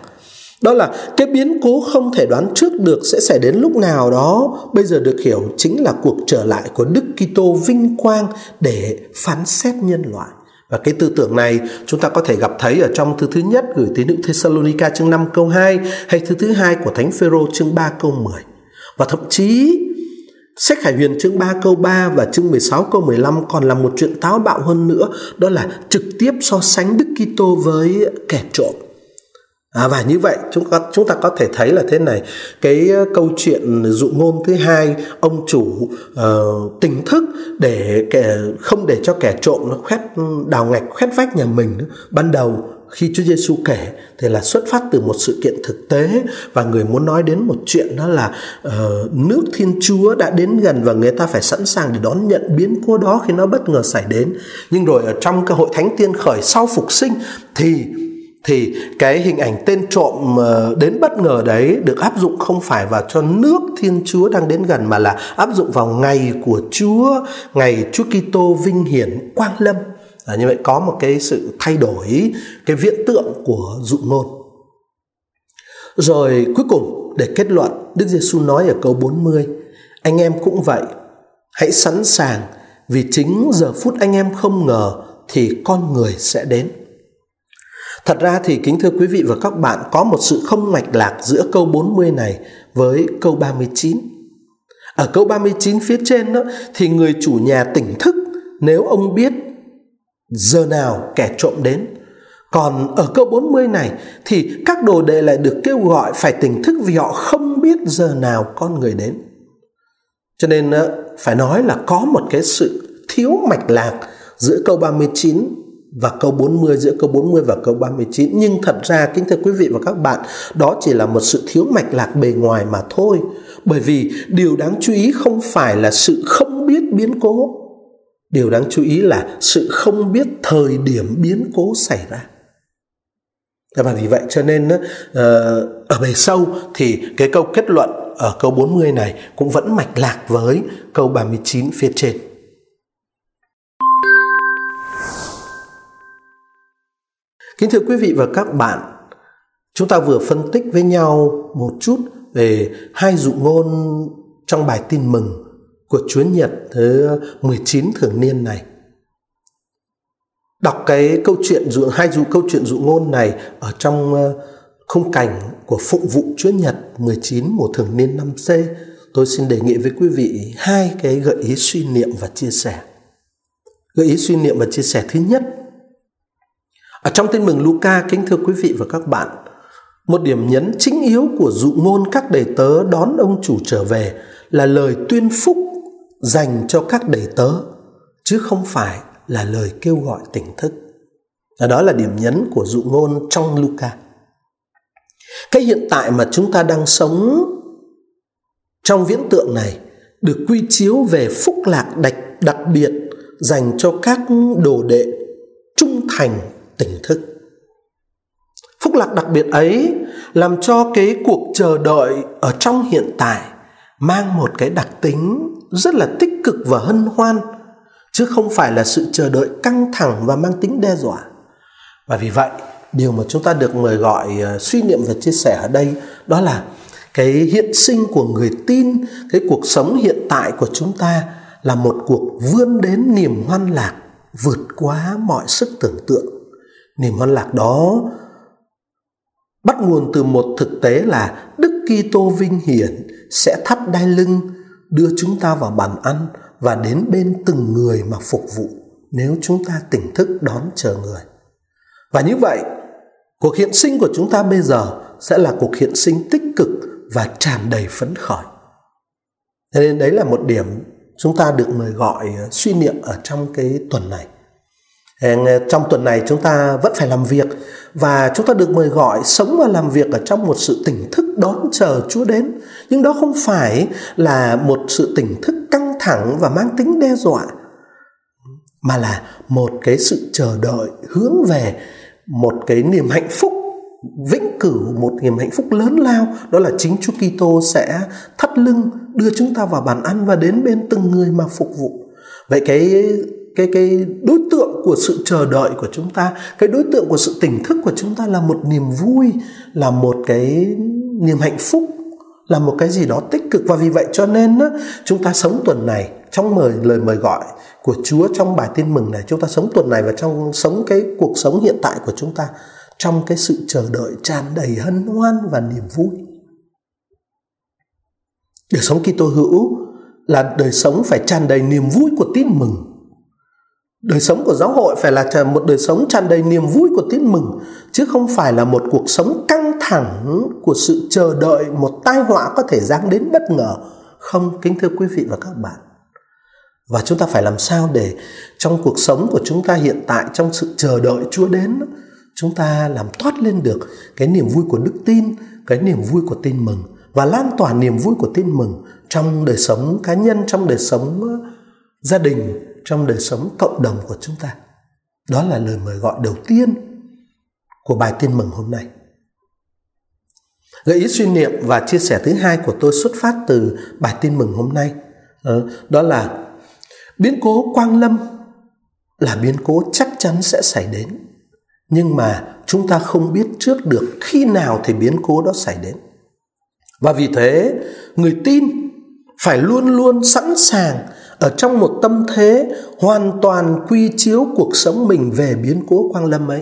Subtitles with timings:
[0.61, 4.11] Đó là cái biến cố không thể đoán trước được sẽ xảy đến lúc nào
[4.11, 8.27] đó, bây giờ được hiểu chính là cuộc trở lại của Đức Kitô vinh quang
[8.59, 10.29] để phán xét nhân loại.
[10.69, 13.41] Và cái tư tưởng này chúng ta có thể gặp thấy ở trong thư thứ
[13.41, 17.11] nhất gửi tín hữu Thessalonica chương 5 câu 2 hay thư thứ hai của Thánh
[17.11, 18.33] Phêrô chương 3 câu 10.
[18.97, 19.79] Và thậm chí
[20.55, 23.93] Sách Khải Huyền chương 3 câu 3 và chương 16 câu 15 còn là một
[23.97, 28.43] chuyện táo bạo hơn nữa, đó là trực tiếp so sánh Đức Kitô với kẻ
[28.53, 28.88] trộm.
[29.73, 32.21] À, và như vậy chúng ta chúng ta có thể thấy là thế này
[32.61, 37.23] cái ờ, câu chuyện dụ ngôn thứ hai ông chủ uh, tỉnh thức
[37.59, 41.45] để kẻ không để cho kẻ trộm nó khoét ừ, đào ngạch khoét vách nhà
[41.45, 41.85] mình nữa.
[42.09, 45.89] ban đầu khi Chúa Giêsu kể thì là xuất phát từ một sự kiện thực
[45.89, 48.35] tế và người muốn nói đến một chuyện đó là
[48.67, 48.73] uh,
[49.13, 52.55] nước Thiên Chúa đã đến gần và người ta phải sẵn sàng để đón nhận
[52.55, 54.33] biến cố đó khi nó bất ngờ xảy đến.
[54.71, 57.13] Nhưng rồi ở trong cái hội thánh tiên khởi sau phục sinh
[57.55, 57.85] thì
[58.43, 62.61] thì cái hình ảnh tên trộm ờ, đến bất ngờ đấy được áp dụng không
[62.61, 66.33] phải vào cho nước Thiên Chúa đang đến gần mà là áp dụng vào ngày
[66.45, 69.75] của Chúa, ngày Chúa Kitô vinh hiển quang lâm.
[70.25, 72.33] À, như vậy có một cái sự thay đổi
[72.65, 74.25] cái viễn tượng của dụ ngôn.
[75.95, 79.47] Rồi cuối cùng để kết luận Đức Giêsu nói ở câu 40
[80.01, 80.81] Anh em cũng vậy
[81.59, 82.41] Hãy sẵn sàng
[82.87, 84.93] vì chính giờ phút anh em không ngờ
[85.27, 86.71] thì con người sẽ đến.
[88.09, 90.95] Thật ra thì, kính thưa quý vị và các bạn, có một sự không mạch
[90.95, 92.39] lạc giữa câu 40 này
[92.73, 93.97] với câu 39.
[94.95, 96.43] Ở câu 39 phía trên đó,
[96.73, 98.15] thì người chủ nhà tỉnh thức
[98.61, 99.33] nếu ông biết
[100.29, 101.87] giờ nào kẻ trộm đến.
[102.51, 103.91] Còn ở câu 40 này
[104.25, 107.77] thì các đồ đệ lại được kêu gọi phải tỉnh thức vì họ không biết
[107.85, 109.13] giờ nào con người đến.
[110.37, 113.99] Cho nên ờ, phải nói là có một cái sự thiếu mạch lạc
[114.37, 115.59] giữa câu 39
[115.91, 119.51] và câu 40 giữa câu 40 và câu 39 nhưng thật ra, kính thưa quý
[119.51, 120.19] vị và các bạn,
[120.55, 123.19] đó chỉ là một sự thiếu mạch lạc bề ngoài mà thôi.
[123.65, 127.55] Bởi vì điều đáng chú ý không phải là sự không biết biến cố.
[128.29, 132.25] Điều đáng chú ý là sự không biết thời điểm biến cố xảy ra.
[133.77, 134.21] Và vì vậy.
[134.29, 134.69] Cho nên
[135.13, 139.75] ờ, ở bề sâu thì cái câu kết luận ở câu 40 này cũng vẫn
[139.75, 140.61] mạch lạc với
[140.93, 142.17] câu 39 phía trên.
[147.59, 148.79] Kính thưa quý vị và các bạn,
[149.73, 151.97] chúng ta vừa phân tích với nhau một chút
[152.33, 153.67] về hai dụ ngôn
[154.47, 155.43] trong bài tin mừng
[155.87, 157.09] của Chúa Nhật thứ
[157.41, 158.63] 19 thường niên này.
[160.61, 164.33] Đọc cái câu chuyện dụ hai dụ câu chuyện dụ ngôn này ở trong ờ,
[164.87, 168.49] khung cảnh của phụng vụ Chúa Nhật 19 mùa thường niên năm C,
[169.13, 172.51] tôi xin đề nghị với quý vị hai cái gợi ý suy niệm và chia
[172.51, 172.81] sẻ.
[173.93, 175.58] Gợi ý suy niệm và chia sẻ thứ nhất,
[177.01, 179.27] ở trong tin mừng Luca kính thưa quý vị và các bạn,
[180.07, 183.83] một điểm nhấn chính yếu của dụ ngôn các đầy tớ đón ông chủ trở
[183.83, 185.57] về là lời tuyên phúc
[186.21, 187.51] dành cho các đầy tớ,
[188.23, 190.73] chứ không phải là lời kêu gọi tỉnh thức.
[191.59, 193.97] Và đó là điểm nhấn của dụ ngôn trong Luca.
[195.51, 197.45] Cái hiện tại mà chúng ta đang sống
[198.83, 199.79] trong viễn tượng này
[200.21, 202.91] được quy chiếu về phúc lạc đặc, đặc biệt
[203.39, 204.19] dành cho các
[204.63, 205.05] đồ đệ
[205.75, 206.39] trung thành
[206.79, 207.19] tỉnh thức.
[208.83, 209.95] Phúc lạc đặc biệt ấy
[210.33, 213.41] làm cho cái cuộc chờ đợi ở trong hiện tại
[213.99, 217.39] mang một cái đặc tính rất là tích cực và hân hoan
[218.11, 221.17] chứ không phải là sự chờ đợi căng thẳng và mang tính đe dọa.
[222.07, 222.49] Và vì vậy,
[222.93, 225.95] điều mà chúng ta được mời gọi ờ, suy niệm và chia sẻ ở đây
[226.27, 226.63] đó là
[227.13, 231.23] cái hiện sinh của người tin, cái cuộc sống hiện tại của chúng ta
[231.61, 233.93] là một cuộc vươn đến niềm hoan lạc
[234.43, 236.38] vượt quá mọi sức tưởng tượng.
[236.99, 238.01] Niềm hoan lạc đó
[239.63, 244.41] bắt nguồn từ một thực tế là Đức Kitô vinh hiển sẽ thắt đai lưng
[244.89, 246.27] đưa chúng ta vào bàn ăn
[246.59, 248.69] và đến bên từng người mà phục vụ
[249.11, 251.21] nếu chúng ta tỉnh thức đón chờ người.
[252.11, 252.63] Và như vậy,
[253.39, 256.67] cuộc hiện sinh của chúng ta bây giờ sẽ là cuộc hiện sinh tích cực
[257.13, 258.43] và tràn đầy phấn khởi.
[259.73, 260.65] Thế nên đấy là một điểm
[261.17, 264.27] chúng ta được mời gọi ờ, suy niệm ở trong cái tuần này.
[265.21, 267.47] Ờ, trong tuần này chúng ta vẫn phải làm việc
[267.93, 271.09] và chúng ta được mời gọi sống và làm việc ở trong một sự tỉnh
[271.11, 272.59] thức đón chờ Chúa đến.
[272.89, 277.15] Nhưng đó không phải là một sự tỉnh thức căng thẳng và mang tính đe
[277.15, 277.45] dọa,
[278.81, 281.75] mà là một cái sự chờ đợi hướng về
[282.27, 283.53] một cái niềm hạnh phúc
[284.31, 287.99] vĩnh cửu, một niềm hạnh phúc lớn lao đó là chính Chúa Kitô sẽ
[288.37, 291.77] thắt lưng, đưa chúng ta vào bàn ăn và đến bên từng người mà phục
[291.77, 291.91] vụ.
[292.49, 293.05] Vậy cái
[293.55, 297.17] cái cái đối tượng của sự chờ đợi của chúng ta, cái đối tượng của
[297.17, 299.33] sự tỉnh thức của chúng ta là một niềm vui,
[299.73, 300.75] là một cái
[301.21, 301.83] niềm hạnh phúc,
[302.47, 304.59] là một cái gì đó tích cực và vì vậy cho nên
[305.05, 307.45] chúng ta sống tuần này trong mời lời mời gọi
[307.83, 310.83] của Chúa trong bài tin mừng này chúng ta sống tuần này và trong sống
[310.87, 312.49] cái cuộc sống hiện tại của chúng ta
[312.97, 316.09] trong cái sự chờ đợi tràn đầy hân hoan và niềm vui.
[318.73, 319.77] Đời sống Kitô hữu
[320.27, 322.88] là đời sống phải tràn đầy niềm vui của tin mừng.
[324.01, 327.07] Đời sống của giáo hội phải là một đời sống tràn đầy niềm vui của
[327.09, 327.59] tin mừng
[327.91, 332.19] chứ không phải là một cuộc sống căng thẳng của sự chờ đợi một tai
[332.19, 333.75] họa có thể giáng đến bất ngờ.
[334.19, 335.75] Không, kính thưa quý vị và các bạn.
[336.89, 338.15] Và chúng ta phải làm sao để
[338.57, 341.79] trong cuộc sống của chúng ta hiện tại trong sự chờ đợi Chúa đến
[342.35, 343.79] chúng ta làm toát lên được
[344.15, 345.35] cái niềm vui của đức tin,
[345.67, 346.83] cái niềm vui của tin mừng
[347.13, 350.77] và lan tỏa niềm vui của tin mừng trong đời sống cá nhân, trong đời
[350.77, 351.49] sống ờ,
[352.01, 352.59] gia đình,
[352.89, 354.55] trong đời sống cộng đồng của chúng ta.
[355.29, 356.73] Đó là lời mời gọi đầu tiên
[357.83, 358.87] của bài tin mừng hôm nay.
[360.85, 364.15] Gợi ý suy niệm và chia sẻ thứ hai của tôi xuất phát từ bài
[364.21, 364.93] tin mừng hôm nay.
[365.43, 366.47] Ờ, đó là
[367.17, 368.17] biến cố quang lâm
[369.19, 371.07] là biến cố chắc chắn sẽ xảy đến.
[371.89, 375.77] Nhưng mà chúng ta không biết trước được khi nào thì biến cố đó xảy
[375.83, 375.95] đến.
[377.01, 377.73] Và vì thế,
[378.15, 378.63] người tin
[379.41, 381.07] phải luôn luôn sẵn sàng
[381.39, 386.09] ở trong một tâm thế hoàn toàn quy chiếu cuộc sống mình về biến cố
[386.11, 386.61] quang lâm ấy.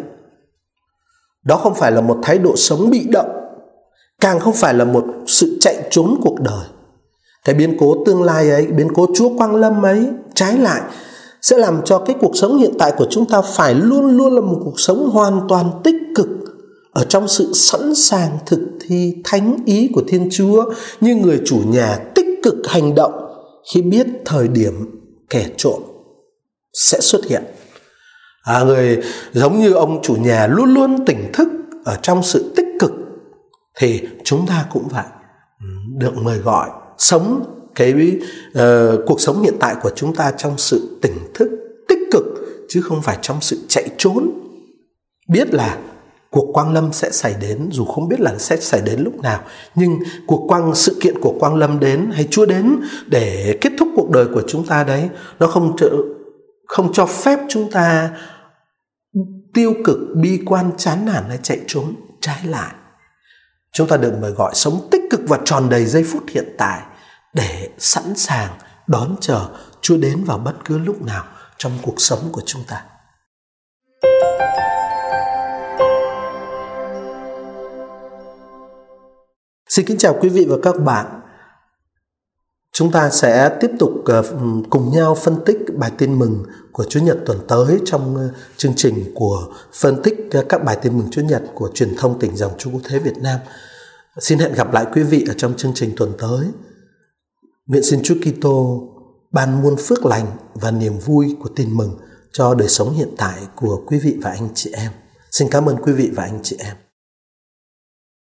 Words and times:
Đó 1.43 1.57
không 1.57 1.75
phải 1.75 1.91
là 1.91 2.01
một 2.01 2.17
thái 2.23 2.37
độ 2.37 2.55
sống 2.55 2.89
bị 2.89 3.07
động, 3.11 3.29
càng 4.19 4.39
không 4.39 4.53
phải 4.53 4.73
là 4.73 4.85
một 4.85 5.05
sự 5.27 5.57
chạy 5.61 5.87
trốn 5.89 6.15
cuộc 6.21 6.39
đời. 6.39 6.65
Cái 7.45 7.55
biến 7.55 7.77
cố 7.79 7.95
tương 8.05 8.23
lai 8.23 8.49
ấy, 8.49 8.65
biến 8.65 8.87
cố 8.95 9.07
Chúa 9.15 9.37
Quang 9.37 9.55
Lâm 9.55 9.85
ấy, 9.85 10.07
trái 10.35 10.57
lại 10.57 10.81
sẽ 11.41 11.57
làm 11.57 11.81
cho 11.85 11.99
cái 11.99 12.15
cuộc 12.21 12.37
sống 12.37 12.57
hiện 12.57 12.73
tại 12.79 12.93
của 12.97 13.07
chúng 13.09 13.25
ta 13.25 13.41
phải 13.41 13.75
luôn 13.75 14.17
luôn 14.17 14.35
là 14.35 14.41
một 14.41 14.61
cuộc 14.65 14.79
sống 14.79 15.09
hoàn 15.09 15.41
toàn 15.49 15.71
tích 15.83 15.95
cực 16.15 16.27
ở 16.93 17.05
trong 17.09 17.27
sự 17.27 17.51
sẵn 17.53 17.95
sàng 17.95 18.37
thực 18.45 18.59
thi 18.87 19.15
thánh 19.23 19.57
ý 19.65 19.89
của 19.93 20.01
Thiên 20.07 20.29
Chúa 20.31 20.65
như 21.01 21.15
người 21.15 21.41
chủ 21.45 21.57
nhà 21.65 21.99
tích 22.15 22.27
cực 22.43 22.55
hành 22.67 22.95
động 22.95 23.26
khi 23.73 23.81
biết 23.81 24.07
thời 24.25 24.47
điểm 24.47 24.73
kẻ 25.29 25.49
trộm 25.57 25.81
sẽ 26.73 27.01
xuất 27.01 27.25
hiện. 27.25 27.43
À, 28.43 28.63
người 28.63 29.03
giống 29.31 29.59
như 29.59 29.73
ông 29.73 29.99
chủ 30.03 30.15
nhà 30.15 30.47
luôn 30.47 30.73
luôn 30.73 31.05
tỉnh 31.05 31.29
thức 31.33 31.47
ở 31.85 31.99
trong 32.01 32.23
sự 32.23 32.53
tích 32.55 32.67
cực 32.79 32.91
thì 33.79 34.07
chúng 34.23 34.47
ta 34.47 34.65
cũng 34.71 34.87
vậy 34.87 35.05
được 35.97 36.17
mời 36.17 36.37
gọi 36.37 36.69
sống 36.97 37.43
cái 37.75 37.93
uh, 38.49 38.59
cuộc 39.05 39.21
sống 39.21 39.41
hiện 39.41 39.53
tại 39.59 39.75
của 39.81 39.91
chúng 39.95 40.15
ta 40.15 40.31
trong 40.37 40.57
sự 40.57 40.99
tỉnh 41.01 41.17
thức 41.33 41.49
tích 41.87 41.99
cực 42.11 42.23
chứ 42.69 42.81
không 42.81 43.01
phải 43.01 43.17
trong 43.21 43.37
sự 43.41 43.59
chạy 43.67 43.89
trốn 43.97 44.29
biết 45.27 45.53
là 45.53 45.77
cuộc 46.37 46.53
quang 46.53 46.73
lâm 46.73 46.93
sẽ 46.93 47.11
xảy 47.11 47.35
đến 47.41 47.69
dù 47.71 47.85
không 47.85 48.07
biết 48.07 48.19
là 48.19 48.37
sẽ 48.37 48.57
xảy 48.57 48.81
đến 48.81 48.99
lúc 48.99 49.15
nào 49.15 49.39
nhưng 49.75 49.99
cuộc 50.27 50.47
quang 50.47 50.75
sự 50.75 50.97
kiện 51.01 51.21
của 51.21 51.35
quang 51.39 51.55
lâm 51.55 51.79
đến 51.79 52.11
hay 52.13 52.27
chúa 52.31 52.45
đến 52.45 52.79
để 53.07 53.57
kết 53.61 53.71
thúc 53.79 53.87
cuộc 53.95 54.09
đời 54.09 54.25
của 54.33 54.43
chúng 54.47 54.65
ta 54.65 54.83
đấy 54.83 55.09
nó 55.39 55.47
không 55.47 55.77
trợ, 55.77 55.89
không 56.67 56.93
cho 56.93 57.05
phép 57.05 57.39
chúng 57.49 57.71
ta 57.71 58.09
tiêu 59.53 59.73
cực 59.85 59.97
bi 60.15 60.39
quan 60.45 60.71
chán 60.77 61.05
nản 61.05 61.23
hay 61.27 61.39
chạy 61.43 61.59
trốn 61.67 61.95
trái 62.21 62.39
lại 62.43 62.73
chúng 63.73 63.87
ta 63.87 63.97
được 63.97 64.13
mời 64.21 64.31
gọi 64.31 64.51
sống 64.55 64.87
tích 64.91 65.01
cực 65.09 65.21
và 65.27 65.39
tròn 65.45 65.69
đầy 65.69 65.85
giây 65.85 66.03
phút 66.03 66.23
hiện 66.29 66.55
tại 66.57 66.81
để 67.33 67.69
sẵn 67.77 68.15
sàng 68.15 68.49
đón 68.87 69.15
chờ 69.21 69.47
Chúa 69.81 69.97
đến 69.97 70.23
vào 70.23 70.37
bất 70.37 70.53
cứ 70.65 70.77
lúc 70.77 71.01
nào 71.01 71.23
trong 71.57 71.71
cuộc 71.81 72.01
sống 72.01 72.29
của 72.31 72.41
chúng 72.45 72.63
ta. 72.67 72.83
Xin 79.77 79.85
kính 79.85 79.97
chào 79.97 80.17
quý 80.21 80.29
vị 80.29 80.45
và 80.49 80.57
các 80.63 80.75
bạn. 80.83 81.21
Chúng 82.73 82.91
ta 82.91 83.09
sẽ 83.09 83.57
tiếp 83.61 83.71
tục 83.79 83.91
ờ, 84.05 84.23
cùng 84.69 84.91
nhau 84.91 85.15
phân 85.15 85.35
tích 85.45 85.57
bài 85.75 85.91
tin 85.97 86.19
mừng 86.19 86.43
của 86.71 86.83
Chúa 86.83 86.99
Nhật 86.99 87.17
tuần 87.25 87.39
tới 87.47 87.79
trong 87.85 88.15
ờ, 88.15 88.29
chương 88.57 88.73
trình 88.75 89.11
của 89.15 89.53
phân 89.73 90.01
tích 90.03 90.15
ờ, 90.31 90.45
các 90.49 90.63
bài 90.63 90.77
tin 90.81 90.97
mừng 90.97 91.07
Chúa 91.11 91.21
Nhật 91.21 91.43
của 91.53 91.69
truyền 91.73 91.95
thông 91.97 92.19
tỉnh 92.19 92.35
dòng 92.37 92.51
Chúa 92.57 92.71
Quốc 92.71 92.81
Thế 92.83 92.99
Việt 92.99 93.17
Nam. 93.17 93.39
Xin 94.19 94.39
hẹn 94.39 94.53
gặp 94.53 94.73
lại 94.73 94.85
quý 94.93 95.03
vị 95.03 95.25
ở 95.27 95.33
trong 95.37 95.57
chương 95.57 95.73
trình 95.75 95.93
tuần 95.97 96.13
tới. 96.17 96.47
Nguyện 97.67 97.83
xin 97.83 97.99
Chúa 98.03 98.15
Kitô 98.15 98.87
ban 99.31 99.61
muôn 99.61 99.75
phước 99.77 100.05
lành 100.05 100.25
và 100.53 100.71
niềm 100.71 100.99
vui 100.99 101.35
của 101.39 101.49
tin 101.55 101.77
mừng 101.77 101.97
cho 102.31 102.53
đời 102.53 102.69
sống 102.69 102.93
hiện 102.93 103.09
tại 103.17 103.39
của 103.55 103.83
quý 103.87 103.99
vị 103.99 104.17
và 104.21 104.29
anh 104.29 104.49
chị 104.55 104.71
em. 104.73 104.91
Xin 105.31 105.47
cảm 105.51 105.65
ơn 105.65 105.77
quý 105.77 105.93
vị 105.93 106.11
và 106.15 106.23
anh 106.23 106.39
chị 106.43 106.55
em. 106.59 106.75